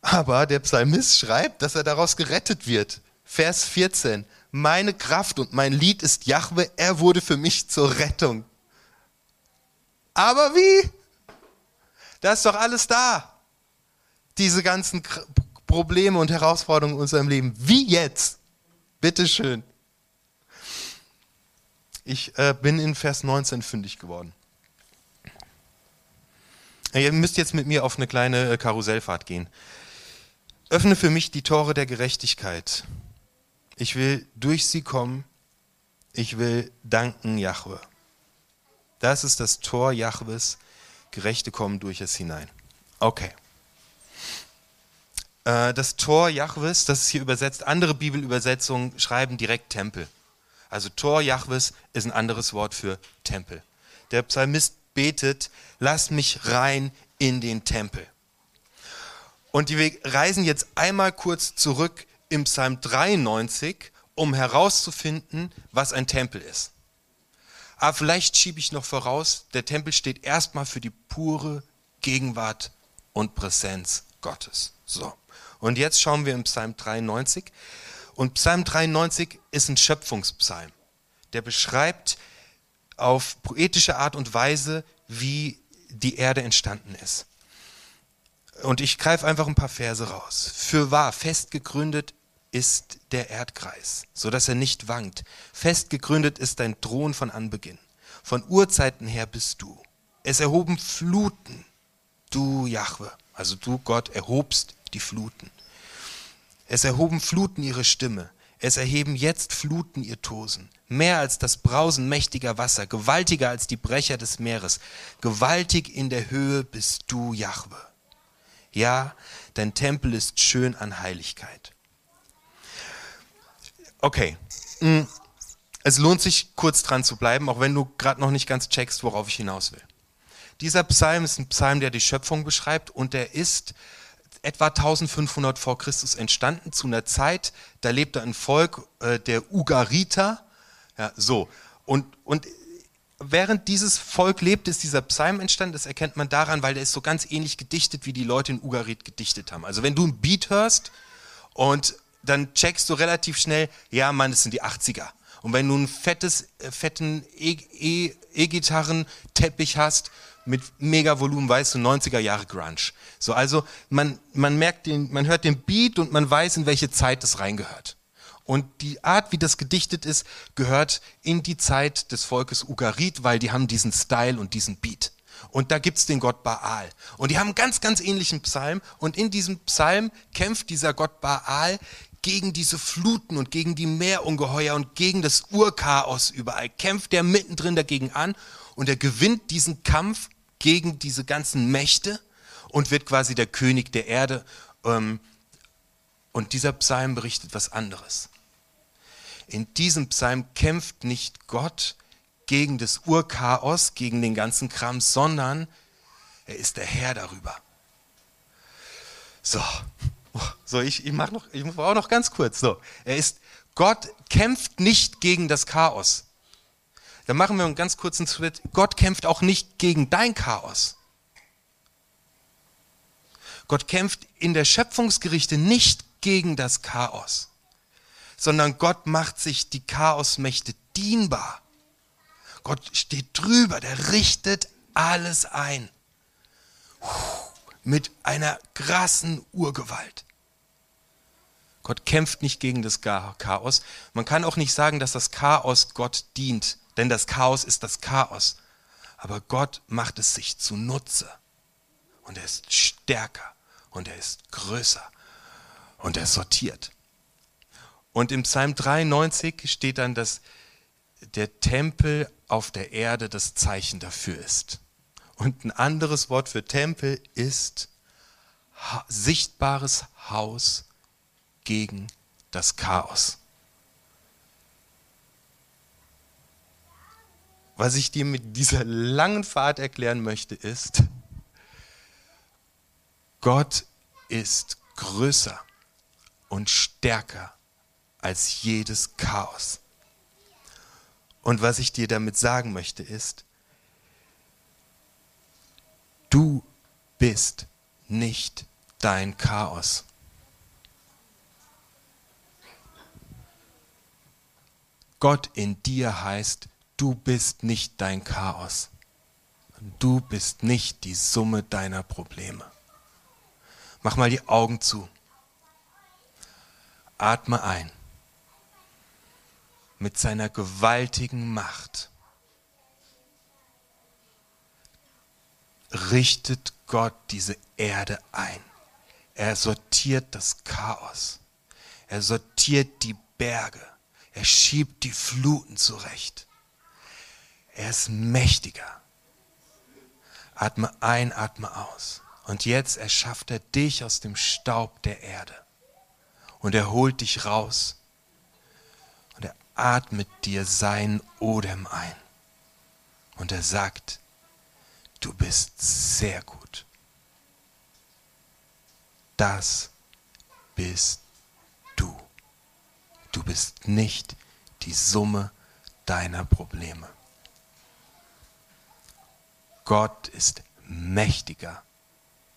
Aber 0.00 0.46
der 0.46 0.60
Psalmist 0.60 1.18
schreibt, 1.18 1.62
dass 1.62 1.74
er 1.74 1.84
daraus 1.84 2.16
gerettet 2.16 2.66
wird. 2.66 3.00
Vers 3.24 3.64
14. 3.64 4.24
Meine 4.50 4.94
Kraft 4.94 5.38
und 5.38 5.52
mein 5.52 5.72
Lied 5.72 6.02
ist 6.02 6.26
Jahwe, 6.26 6.70
er 6.76 6.98
wurde 6.98 7.20
für 7.20 7.36
mich 7.36 7.68
zur 7.68 7.98
Rettung. 7.98 8.44
Aber 10.14 10.54
wie? 10.54 10.90
Da 12.20 12.32
ist 12.32 12.46
doch 12.46 12.54
alles 12.54 12.86
da 12.86 13.38
diese 14.38 14.62
ganzen 14.62 15.02
Probleme 15.66 16.18
und 16.18 16.30
Herausforderungen 16.30 16.94
in 16.94 17.00
unserem 17.02 17.28
Leben. 17.28 17.52
Wie 17.58 17.86
jetzt? 17.86 18.38
Bitteschön. 19.00 19.62
Ich 22.04 22.36
äh, 22.38 22.54
bin 22.60 22.78
in 22.78 22.94
Vers 22.94 23.22
19 23.22 23.60
fündig 23.62 23.98
geworden. 23.98 24.32
Ihr 26.94 27.12
müsst 27.12 27.36
jetzt 27.36 27.52
mit 27.52 27.66
mir 27.66 27.84
auf 27.84 27.96
eine 27.96 28.06
kleine 28.06 28.52
äh, 28.52 28.56
Karussellfahrt 28.56 29.26
gehen. 29.26 29.46
Öffne 30.70 30.96
für 30.96 31.08
mich 31.08 31.30
die 31.30 31.42
Tore 31.42 31.72
der 31.72 31.86
Gerechtigkeit. 31.86 32.84
Ich 33.76 33.96
will 33.96 34.26
durch 34.34 34.66
sie 34.66 34.82
kommen. 34.82 35.24
Ich 36.12 36.36
will 36.36 36.70
danken 36.82 37.38
Jahwe. 37.38 37.80
Das 38.98 39.24
ist 39.24 39.40
das 39.40 39.60
Tor 39.60 39.92
Jahwes. 39.92 40.58
Gerechte 41.10 41.50
kommen 41.50 41.80
durch 41.80 42.02
es 42.02 42.16
hinein. 42.16 42.50
Okay. 42.98 43.30
Äh, 45.44 45.72
das 45.72 45.96
Tor 45.96 46.28
Jahwes, 46.28 46.84
das 46.84 47.02
ist 47.02 47.08
hier 47.08 47.22
übersetzt, 47.22 47.66
andere 47.66 47.94
Bibelübersetzungen 47.94 48.98
schreiben 48.98 49.38
direkt 49.38 49.70
Tempel. 49.70 50.06
Also 50.68 50.90
Tor 50.90 51.22
Jahwes 51.22 51.72
ist 51.94 52.04
ein 52.04 52.12
anderes 52.12 52.52
Wort 52.52 52.74
für 52.74 52.98
Tempel. 53.24 53.62
Der 54.10 54.22
Psalmist 54.22 54.74
betet, 54.92 55.50
lass 55.78 56.10
mich 56.10 56.40
rein 56.44 56.92
in 57.18 57.40
den 57.40 57.64
Tempel. 57.64 58.06
Und 59.58 59.70
wir 59.70 59.90
reisen 60.04 60.44
jetzt 60.44 60.68
einmal 60.76 61.10
kurz 61.10 61.56
zurück 61.56 62.06
im 62.28 62.44
Psalm 62.44 62.80
93, 62.80 63.90
um 64.14 64.32
herauszufinden, 64.32 65.52
was 65.72 65.92
ein 65.92 66.06
Tempel 66.06 66.40
ist. 66.40 66.70
Aber 67.76 67.92
vielleicht 67.92 68.36
schiebe 68.36 68.60
ich 68.60 68.70
noch 68.70 68.84
voraus, 68.84 69.46
der 69.54 69.64
Tempel 69.64 69.92
steht 69.92 70.24
erstmal 70.24 70.64
für 70.64 70.80
die 70.80 70.90
pure 70.90 71.64
Gegenwart 72.02 72.70
und 73.12 73.34
Präsenz 73.34 74.04
Gottes. 74.20 74.74
So. 74.86 75.12
Und 75.58 75.76
jetzt 75.76 76.00
schauen 76.00 76.24
wir 76.24 76.34
im 76.34 76.44
Psalm 76.44 76.76
93. 76.76 77.46
Und 78.14 78.34
Psalm 78.34 78.62
93 78.62 79.40
ist 79.50 79.70
ein 79.70 79.76
Schöpfungspsalm. 79.76 80.70
Der 81.32 81.42
beschreibt 81.42 82.16
auf 82.96 83.42
poetische 83.42 83.96
Art 83.96 84.14
und 84.14 84.32
Weise, 84.32 84.84
wie 85.08 85.58
die 85.88 86.14
Erde 86.14 86.42
entstanden 86.42 86.94
ist. 87.02 87.26
Und 88.62 88.80
ich 88.80 88.98
greife 88.98 89.26
einfach 89.26 89.46
ein 89.46 89.54
paar 89.54 89.68
Verse 89.68 90.08
raus. 90.08 90.50
Für 90.54 90.90
wahr, 90.90 91.12
fest 91.12 91.50
gegründet 91.50 92.14
ist 92.50 92.98
der 93.12 93.30
Erdkreis, 93.30 94.04
so 94.14 94.30
dass 94.30 94.48
er 94.48 94.54
nicht 94.54 94.88
wankt. 94.88 95.24
Fest 95.52 95.90
gegründet 95.90 96.38
ist 96.38 96.60
dein 96.60 96.80
Thron 96.80 97.14
von 97.14 97.30
Anbeginn. 97.30 97.78
Von 98.22 98.44
Urzeiten 98.48 99.06
her 99.06 99.26
bist 99.26 99.62
du. 99.62 99.80
Es 100.22 100.40
erhoben 100.40 100.78
Fluten, 100.78 101.64
du 102.30 102.66
Jahwe, 102.66 103.10
also 103.32 103.54
du 103.54 103.78
Gott 103.78 104.10
erhobst 104.10 104.74
die 104.92 105.00
Fluten. 105.00 105.50
Es 106.66 106.84
erhoben 106.84 107.20
Fluten 107.20 107.62
ihre 107.62 107.84
Stimme, 107.84 108.28
es 108.58 108.76
erheben 108.76 109.16
jetzt 109.16 109.52
Fluten 109.52 110.02
ihr 110.02 110.20
Tosen, 110.20 110.68
mehr 110.88 111.18
als 111.18 111.38
das 111.38 111.56
Brausen 111.56 112.08
mächtiger 112.08 112.58
Wasser, 112.58 112.86
gewaltiger 112.86 113.48
als 113.48 113.66
die 113.66 113.76
Brecher 113.76 114.18
des 114.18 114.38
Meeres, 114.38 114.80
gewaltig 115.20 115.94
in 115.94 116.10
der 116.10 116.30
Höhe 116.30 116.64
bist 116.64 117.04
du, 117.06 117.32
Jahwe. 117.32 117.87
Ja, 118.72 119.14
dein 119.54 119.74
Tempel 119.74 120.14
ist 120.14 120.40
schön 120.40 120.74
an 120.74 121.00
Heiligkeit. 121.00 121.72
Okay, 124.00 124.36
hm, 124.80 125.06
Es 125.84 125.98
lohnt 125.98 126.20
sich, 126.20 126.54
kurz 126.54 126.82
dran 126.82 127.02
zu 127.02 127.16
bleiben, 127.16 127.48
auch 127.48 127.60
wenn 127.60 127.74
du 127.74 127.88
gerade 127.98 128.20
noch 128.20 128.30
nicht 128.30 128.46
ganz 128.46 128.68
checkst, 128.68 129.02
worauf 129.04 129.28
ich 129.28 129.36
hinaus 129.36 129.72
will. 129.72 129.82
Dieser 130.60 130.82
Psalm 130.84 131.24
ist 131.24 131.38
ein 131.38 131.48
Psalm, 131.48 131.80
der 131.80 131.90
die 131.90 132.00
Schöpfung 132.00 132.44
beschreibt 132.44 132.90
und 132.90 133.14
der 133.14 133.34
ist 133.34 133.74
etwa 134.42 134.66
1500 134.68 135.58
vor 135.58 135.78
Christus 135.78 136.14
entstanden, 136.14 136.72
zu 136.72 136.86
einer 136.86 137.04
Zeit, 137.04 137.52
da 137.80 137.90
lebte 137.90 138.22
ein 138.22 138.34
Volk 138.34 138.86
äh, 139.00 139.18
der 139.18 139.52
Ugariter. 139.52 140.44
Ja, 140.96 141.12
so. 141.16 141.48
Und, 141.84 142.06
und 142.24 142.46
während 143.18 143.68
dieses 143.68 143.98
Volk 143.98 144.40
lebt, 144.40 144.68
ist 144.68 144.82
dieser 144.82 145.02
Psalm 145.02 145.40
entstanden. 145.40 145.72
Das 145.72 145.86
erkennt 145.86 146.16
man 146.16 146.28
daran, 146.28 146.62
weil 146.62 146.74
der 146.74 146.82
ist 146.82 146.92
so 146.92 147.00
ganz 147.00 147.30
ähnlich 147.30 147.56
gedichtet, 147.56 148.06
wie 148.06 148.12
die 148.12 148.24
Leute 148.24 148.52
in 148.52 148.62
Ugarit 148.62 149.04
gedichtet 149.04 149.52
haben. 149.52 149.64
Also 149.64 149.82
wenn 149.82 149.94
du 149.94 150.06
ein 150.06 150.18
Beat 150.18 150.50
hörst 150.50 150.92
und 151.54 151.94
dann 152.22 152.52
checkst 152.54 152.88
du 152.90 152.94
relativ 152.94 153.38
schnell, 153.38 153.68
ja, 153.90 154.12
Mann, 154.12 154.30
das 154.30 154.42
sind 154.42 154.52
die 154.52 154.62
80er. 154.62 155.08
Und 155.42 155.52
wenn 155.52 155.68
du 155.68 155.74
einen 155.74 155.88
fettes, 155.88 156.48
äh, 156.58 156.70
fetten 156.70 157.24
E-Gitarren-Teppich 157.38 159.76
hast 159.76 160.10
mit 160.44 160.62
mega 160.78 161.20
Volumen, 161.20 161.48
weißt 161.48 161.74
du, 161.74 161.78
90er 161.78 162.18
Jahre 162.18 162.46
Grunge. 162.46 162.92
So, 163.18 163.34
also 163.34 163.64
man, 163.88 164.18
man 164.32 164.58
merkt 164.58 164.86
den, 164.86 165.12
man 165.12 165.26
hört 165.26 165.44
den 165.44 165.60
Beat 165.60 165.98
und 165.98 166.12
man 166.12 166.28
weiß, 166.28 166.56
in 166.56 166.66
welche 166.66 166.90
Zeit 166.90 167.22
das 167.22 167.38
reingehört. 167.38 167.97
Und 168.48 168.64
die 168.80 169.04
Art, 169.04 169.30
wie 169.30 169.36
das 169.36 169.58
gedichtet 169.58 170.06
ist, 170.06 170.24
gehört 170.54 171.02
in 171.20 171.42
die 171.42 171.58
Zeit 171.58 172.12
des 172.12 172.24
Volkes 172.24 172.64
Ugarit, 172.64 173.22
weil 173.22 173.38
die 173.38 173.52
haben 173.52 173.66
diesen 173.68 173.92
Style 173.92 174.40
und 174.40 174.54
diesen 174.54 174.76
Beat. 174.76 175.12
Und 175.50 175.70
da 175.70 175.78
gibt's 175.78 176.06
den 176.06 176.18
Gott 176.18 176.42
Baal. 176.44 176.88
Und 177.18 177.30
die 177.30 177.38
haben 177.38 177.48
einen 177.48 177.54
ganz, 177.54 177.82
ganz 177.82 178.00
ähnlichen 178.00 178.40
Psalm. 178.40 178.80
Und 178.96 179.18
in 179.18 179.30
diesem 179.30 179.58
Psalm 179.58 180.10
kämpft 180.32 180.70
dieser 180.70 180.94
Gott 180.94 181.20
Baal 181.20 181.78
gegen 182.22 182.54
diese 182.54 182.78
Fluten 182.78 183.36
und 183.36 183.50
gegen 183.50 183.74
die 183.74 183.84
Meerungeheuer 183.84 184.74
und 184.74 184.94
gegen 184.94 185.20
das 185.20 185.42
Urchaos 185.50 186.30
überall. 186.30 186.70
Kämpft 186.70 187.12
er 187.12 187.24
mittendrin 187.24 187.76
dagegen 187.76 188.12
an 188.12 188.34
und 188.76 188.88
er 188.88 188.96
gewinnt 188.96 189.50
diesen 189.50 189.82
Kampf 189.82 190.30
gegen 190.58 190.98
diese 190.98 191.26
ganzen 191.26 191.70
Mächte 191.70 192.18
und 192.70 192.90
wird 192.90 193.04
quasi 193.04 193.34
der 193.34 193.46
König 193.46 193.92
der 193.92 194.06
Erde. 194.06 194.42
Ähm, 194.86 195.20
und 196.32 196.54
dieser 196.54 196.72
Psalm 196.72 197.14
berichtet 197.14 197.52
was 197.52 197.72
anderes. 197.72 198.30
In 199.48 199.72
diesem 199.74 200.08
Psalm 200.08 200.46
kämpft 200.54 201.04
nicht 201.04 201.46
Gott 201.48 201.96
gegen 202.46 202.78
das 202.78 203.02
Urchaos, 203.06 203.94
gegen 203.94 204.22
den 204.22 204.34
ganzen 204.34 204.68
Kram, 204.68 205.00
sondern 205.00 205.66
er 206.46 206.56
ist 206.56 206.76
der 206.76 206.86
Herr 206.86 207.14
darüber. 207.14 207.56
So, 209.42 209.62
so 210.64 210.80
ich, 210.80 211.04
ich 211.04 211.12
mache 211.12 211.32
noch, 211.32 211.46
ich 211.52 211.64
brauche 211.64 211.94
noch 211.94 212.08
ganz 212.08 212.30
kurz. 212.30 212.60
So, 212.60 212.80
er 213.04 213.16
ist, 213.16 213.40
Gott 213.74 214.08
kämpft 214.28 214.80
nicht 214.80 215.20
gegen 215.20 215.48
das 215.48 215.66
Chaos. 215.66 216.24
Dann 217.26 217.36
machen 217.36 217.56
wir 217.56 217.64
einen 217.64 217.74
ganz 217.74 217.96
kurzen 217.96 218.26
Schritt. 218.26 218.62
Gott 218.72 218.96
kämpft 218.96 219.26
auch 219.26 219.42
nicht 219.42 219.78
gegen 219.78 220.08
dein 220.08 220.34
Chaos. 220.34 220.96
Gott 223.68 223.86
kämpft 223.86 224.26
in 224.38 224.54
der 224.54 224.64
Schöpfungsgerichte 224.64 225.58
nicht 225.58 226.04
gegen 226.22 226.56
das 226.56 226.80
Chaos, 226.80 227.47
sondern 228.38 228.78
Gott 228.78 229.06
macht 229.06 229.38
sich 229.38 229.68
die 229.68 229.84
Chaosmächte 229.84 230.72
dienbar. 230.96 231.60
Gott 232.62 232.88
steht 232.92 233.26
drüber, 233.34 233.80
der 233.80 234.12
richtet 234.12 234.68
alles 234.94 235.44
ein. 235.44 235.90
Mit 237.82 238.10
einer 238.22 238.58
krassen 238.74 239.44
Urgewalt. 239.52 240.24
Gott 241.82 242.06
kämpft 242.06 242.42
nicht 242.42 242.60
gegen 242.60 242.82
das 242.82 243.00
Chaos. 243.00 243.82
Man 244.12 244.24
kann 244.24 244.44
auch 244.44 244.56
nicht 244.56 244.72
sagen, 244.72 245.00
dass 245.00 245.12
das 245.12 245.30
Chaos 245.30 245.94
Gott 245.94 246.26
dient, 246.36 246.78
denn 246.96 247.08
das 247.08 247.26
Chaos 247.26 247.64
ist 247.64 247.82
das 247.82 248.00
Chaos. 248.00 248.58
Aber 249.16 249.40
Gott 249.40 249.82
macht 249.88 250.18
es 250.18 250.34
sich 250.34 250.58
zunutze. 250.58 251.28
Und 252.22 252.38
er 252.38 252.44
ist 252.44 252.72
stärker 252.72 253.54
und 253.90 254.06
er 254.06 254.16
ist 254.16 254.52
größer 254.52 255.02
und 255.96 256.16
er 256.16 256.26
sortiert. 256.26 256.92
Und 258.12 258.32
im 258.32 258.42
Psalm 258.42 258.74
93 258.74 259.70
steht 259.70 259.98
dann, 259.98 260.14
dass 260.14 260.40
der 261.34 261.60
Tempel 261.60 262.30
auf 262.48 262.70
der 262.70 262.92
Erde 262.92 263.28
das 263.28 263.54
Zeichen 263.54 264.00
dafür 264.00 264.38
ist. 264.38 264.80
Und 265.36 265.64
ein 265.64 265.70
anderes 265.70 266.30
Wort 266.30 266.48
für 266.48 266.64
Tempel 266.64 267.22
ist 267.34 267.88
sichtbares 269.08 270.06
Haus 270.30 270.88
gegen 271.64 272.06
das 272.50 272.76
Chaos. 272.76 273.38
Was 277.76 277.94
ich 277.94 278.10
dir 278.10 278.24
mit 278.24 278.56
dieser 278.56 278.84
langen 278.84 279.44
Fahrt 279.44 279.78
erklären 279.78 280.20
möchte, 280.20 280.56
ist, 280.56 281.04
Gott 283.40 283.86
ist 284.28 284.78
größer 284.96 285.60
und 286.48 286.68
stärker 286.68 287.54
als 288.28 288.62
jedes 288.62 289.16
Chaos. 289.16 289.80
Und 291.40 291.62
was 291.62 291.78
ich 291.78 291.92
dir 291.92 292.06
damit 292.06 292.36
sagen 292.36 292.74
möchte 292.74 293.02
ist, 293.02 293.46
du 296.28 296.62
bist 297.16 297.66
nicht 298.06 298.66
dein 298.98 299.38
Chaos. 299.38 300.04
Gott 305.20 305.48
in 305.54 305.82
dir 305.82 306.22
heißt, 306.22 306.68
du 306.98 307.14
bist 307.14 307.62
nicht 307.62 307.98
dein 307.98 308.24
Chaos. 308.24 308.90
Du 309.98 310.20
bist 310.20 310.64
nicht 310.64 311.04
die 311.04 311.14
Summe 311.14 311.62
deiner 311.62 312.02
Probleme. 312.02 312.70
Mach 314.02 314.16
mal 314.16 314.28
die 314.28 314.46
Augen 314.46 314.82
zu. 314.82 315.08
Atme 317.16 317.62
ein. 317.62 317.90
Mit 319.98 320.16
seiner 320.16 320.48
gewaltigen 320.48 321.52
Macht 321.52 322.10
richtet 326.10 326.72
Gott 326.86 327.14
diese 327.30 327.56
Erde 327.76 328.18
ein. 328.32 328.60
Er 329.34 329.56
sortiert 329.56 330.34
das 330.34 330.64
Chaos. 330.64 331.40
Er 332.06 332.22
sortiert 332.22 333.02
die 333.02 333.16
Berge. 333.36 333.84
Er 334.32 334.44
schiebt 334.44 335.04
die 335.04 335.12
Fluten 335.12 335.76
zurecht. 335.76 336.46
Er 337.74 337.90
ist 337.90 338.08
mächtiger. 338.08 339.02
Atme 340.54 340.90
ein, 341.00 341.32
atme 341.32 341.74
aus. 341.76 342.22
Und 342.44 342.64
jetzt 342.64 342.96
erschafft 342.96 343.50
er 343.50 343.60
dich 343.60 344.02
aus 344.02 344.20
dem 344.20 344.34
Staub 344.34 345.02
der 345.02 345.20
Erde. 345.20 345.54
Und 346.58 346.74
er 346.74 346.90
holt 346.90 347.20
dich 347.20 347.44
raus. 347.44 347.97
Atmet 349.78 350.28
dir 350.44 350.64
seinen 350.64 351.22
Odem 351.40 351.86
ein. 351.86 352.16
Und 353.36 353.52
er 353.52 353.62
sagt, 353.62 354.20
du 355.20 355.32
bist 355.32 355.80
sehr 355.80 356.42
gut. 356.42 356.84
Das 359.36 359.90
bist 360.74 361.20
du. 361.96 362.14
Du 363.32 363.42
bist 363.44 363.86
nicht 363.86 364.34
die 364.82 364.92
Summe 364.92 365.52
deiner 366.06 366.44
Probleme. 366.44 367.08
Gott 369.84 370.28
ist 370.28 370.62
mächtiger 370.84 371.82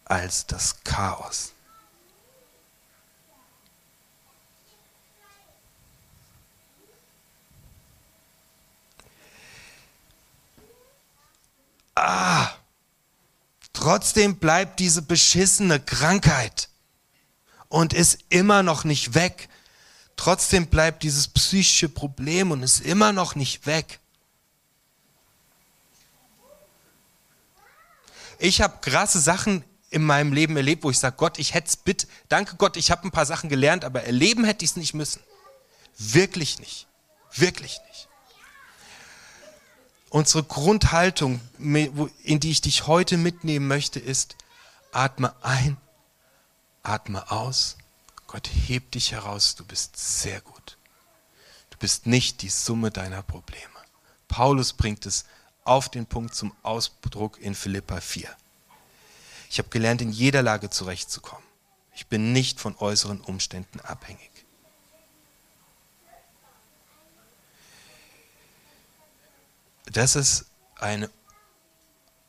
als 0.06 0.48
das 0.48 0.84
Chaos. 0.84 1.54
Ah, 11.96 12.50
trotzdem 13.74 14.38
bleibt 14.38 14.80
diese 14.80 15.02
beschissene 15.02 15.80
Krankheit 15.80 16.70
und 17.68 17.94
ist 17.94 18.20
immer 18.30 18.64
noch 18.64 18.84
nicht 18.84 19.14
weg. 19.14 19.50
Trotzdem 20.16 20.68
bleibt 20.68 21.04
dieses 21.04 21.28
psychische 21.28 21.90
Problem 21.90 22.52
und 22.52 22.64
ist 22.64 22.82
immer 22.82 23.12
noch 23.12 23.36
nicht 23.36 23.66
weg. 23.66 24.00
Ich 28.38 28.62
habe 28.62 28.80
krasse 28.82 29.20
Sachen 29.20 29.64
in 29.92 30.04
meinem 30.04 30.34
Leben 30.34 30.56
erlebt, 30.58 30.84
wo 30.84 30.90
ich 30.90 30.98
sage, 30.98 31.16
Gott, 31.18 31.38
ich 31.38 31.54
hätte 31.54 31.68
es 31.68 31.76
bitte, 31.76 32.08
danke 32.30 32.56
Gott, 32.56 32.78
ich 32.78 32.90
habe 32.90 33.08
ein 33.08 33.12
paar 33.12 33.26
Sachen 33.26 33.50
gelernt, 33.50 33.86
aber 33.86 34.04
erleben 34.04 34.46
hätte 34.46 34.66
ich 34.66 34.72
es 34.72 34.78
nicht 34.78 34.94
müssen. 34.94 35.22
Wirklich 35.98 36.60
nicht. 36.60 36.88
Wirklich 37.34 37.80
nicht. 37.88 38.08
Unsere 40.12 40.44
Grundhaltung, 40.44 41.40
in 41.58 42.42
die 42.42 42.52
ich 42.52 42.60
dich 42.60 42.86
heute 42.86 43.16
mitnehmen 43.16 43.70
möchte, 43.70 43.98
ist, 43.98 44.36
atme 44.92 45.34
ein, 45.42 45.78
atme 46.84 47.32
aus. 47.32 47.78
Gott 48.28 48.50
hebt 48.68 48.96
dich 48.96 49.14
heraus, 49.14 49.56
du 49.56 49.64
bist 49.64 49.96
sehr 49.96 50.42
gut. 50.42 50.78
Du 51.70 51.78
bist 51.78 52.08
nicht 52.08 52.42
die 52.42 52.50
Summe 52.50 52.92
deiner 52.92 53.24
Probleme. 53.24 53.62
Paulus 54.28 54.74
bringt 54.74 55.06
es 55.06 55.24
auf 55.64 55.88
den 55.88 56.06
Punkt 56.06 56.36
zum 56.36 56.54
Ausdruck 56.62 57.40
in 57.40 57.56
Philippa 57.56 58.02
4. 58.02 58.30
Ich 59.50 59.60
habe 59.60 59.70
gelernt, 59.70 60.02
in 60.02 60.12
jeder 60.12 60.42
Lage 60.42 60.70
zurechtzukommen. 60.70 61.46
Ich 61.96 62.08
bin 62.08 62.34
nicht 62.34 62.60
von 62.60 62.76
äußeren 62.78 63.22
Umständen 63.22 63.80
abhängig. 63.80 64.31
Das 69.92 70.16
ist 70.16 70.46
eine, 70.80 71.10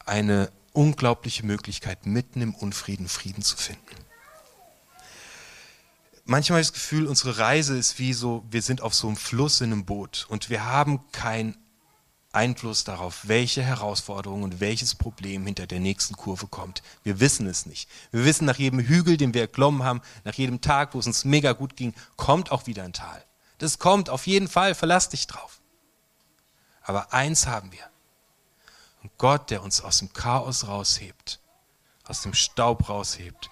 eine 0.05 0.51
unglaubliche 0.73 1.47
Möglichkeit, 1.47 2.07
mitten 2.07 2.43
im 2.43 2.55
Unfrieden 2.55 3.09
Frieden 3.09 3.43
zu 3.43 3.57
finden. 3.57 3.83
Manchmal 6.25 6.57
habe 6.57 6.63
ich 6.63 6.69
das 6.69 6.75
Gefühl, 6.75 7.07
unsere 7.07 7.39
Reise 7.39 7.77
ist 7.77 7.99
wie 7.99 8.13
so, 8.13 8.45
wir 8.51 8.63
sind 8.63 8.81
auf 8.81 8.95
so 8.95 9.09
einem 9.09 9.17
Fluss 9.17 9.61
in 9.61 9.73
einem 9.73 9.85
Boot 9.85 10.27
und 10.29 10.51
wir 10.51 10.65
haben 10.65 11.01
keinen 11.13 11.57
Einfluss 12.33 12.85
darauf, 12.85 13.29
welche 13.29 13.63
Herausforderung 13.63 14.43
und 14.43 14.61
welches 14.61 14.95
Problem 14.95 15.45
hinter 15.45 15.67
der 15.67 15.81
nächsten 15.81 16.17
Kurve 16.17 16.47
kommt. 16.47 16.83
Wir 17.05 17.21
wissen 17.21 17.47
es 17.47 17.67
nicht. 17.67 17.89
Wir 18.11 18.25
wissen, 18.25 18.47
nach 18.47 18.59
jedem 18.59 18.81
Hügel, 18.81 19.17
den 19.17 19.35
wir 19.35 19.43
erklommen 19.43 19.85
haben, 19.85 20.01
nach 20.25 20.35
jedem 20.35 20.61
Tag, 20.61 20.95
wo 20.95 20.99
es 20.99 21.07
uns 21.07 21.25
mega 21.25 21.53
gut 21.53 21.77
ging, 21.77 21.93
kommt 22.17 22.51
auch 22.51 22.67
wieder 22.67 22.85
ein 22.85 22.95
Tal. 22.95 23.25
Das 23.59 23.79
kommt 23.79 24.09
auf 24.09 24.27
jeden 24.27 24.49
Fall, 24.49 24.75
verlass 24.75 25.11
dich 25.11 25.27
drauf. 25.27 25.62
Aber 26.85 27.13
eins 27.13 27.47
haben 27.47 27.73
wir. 27.73 27.89
Und 29.03 29.11
Gott, 29.19 29.51
der 29.51 29.63
uns 29.63 29.81
aus 29.81 29.99
dem 29.99 30.13
Chaos 30.13 30.67
raushebt, 30.67 31.41
aus 32.05 32.23
dem 32.23 32.35
Staub 32.35 32.89
raushebt, 32.89 33.51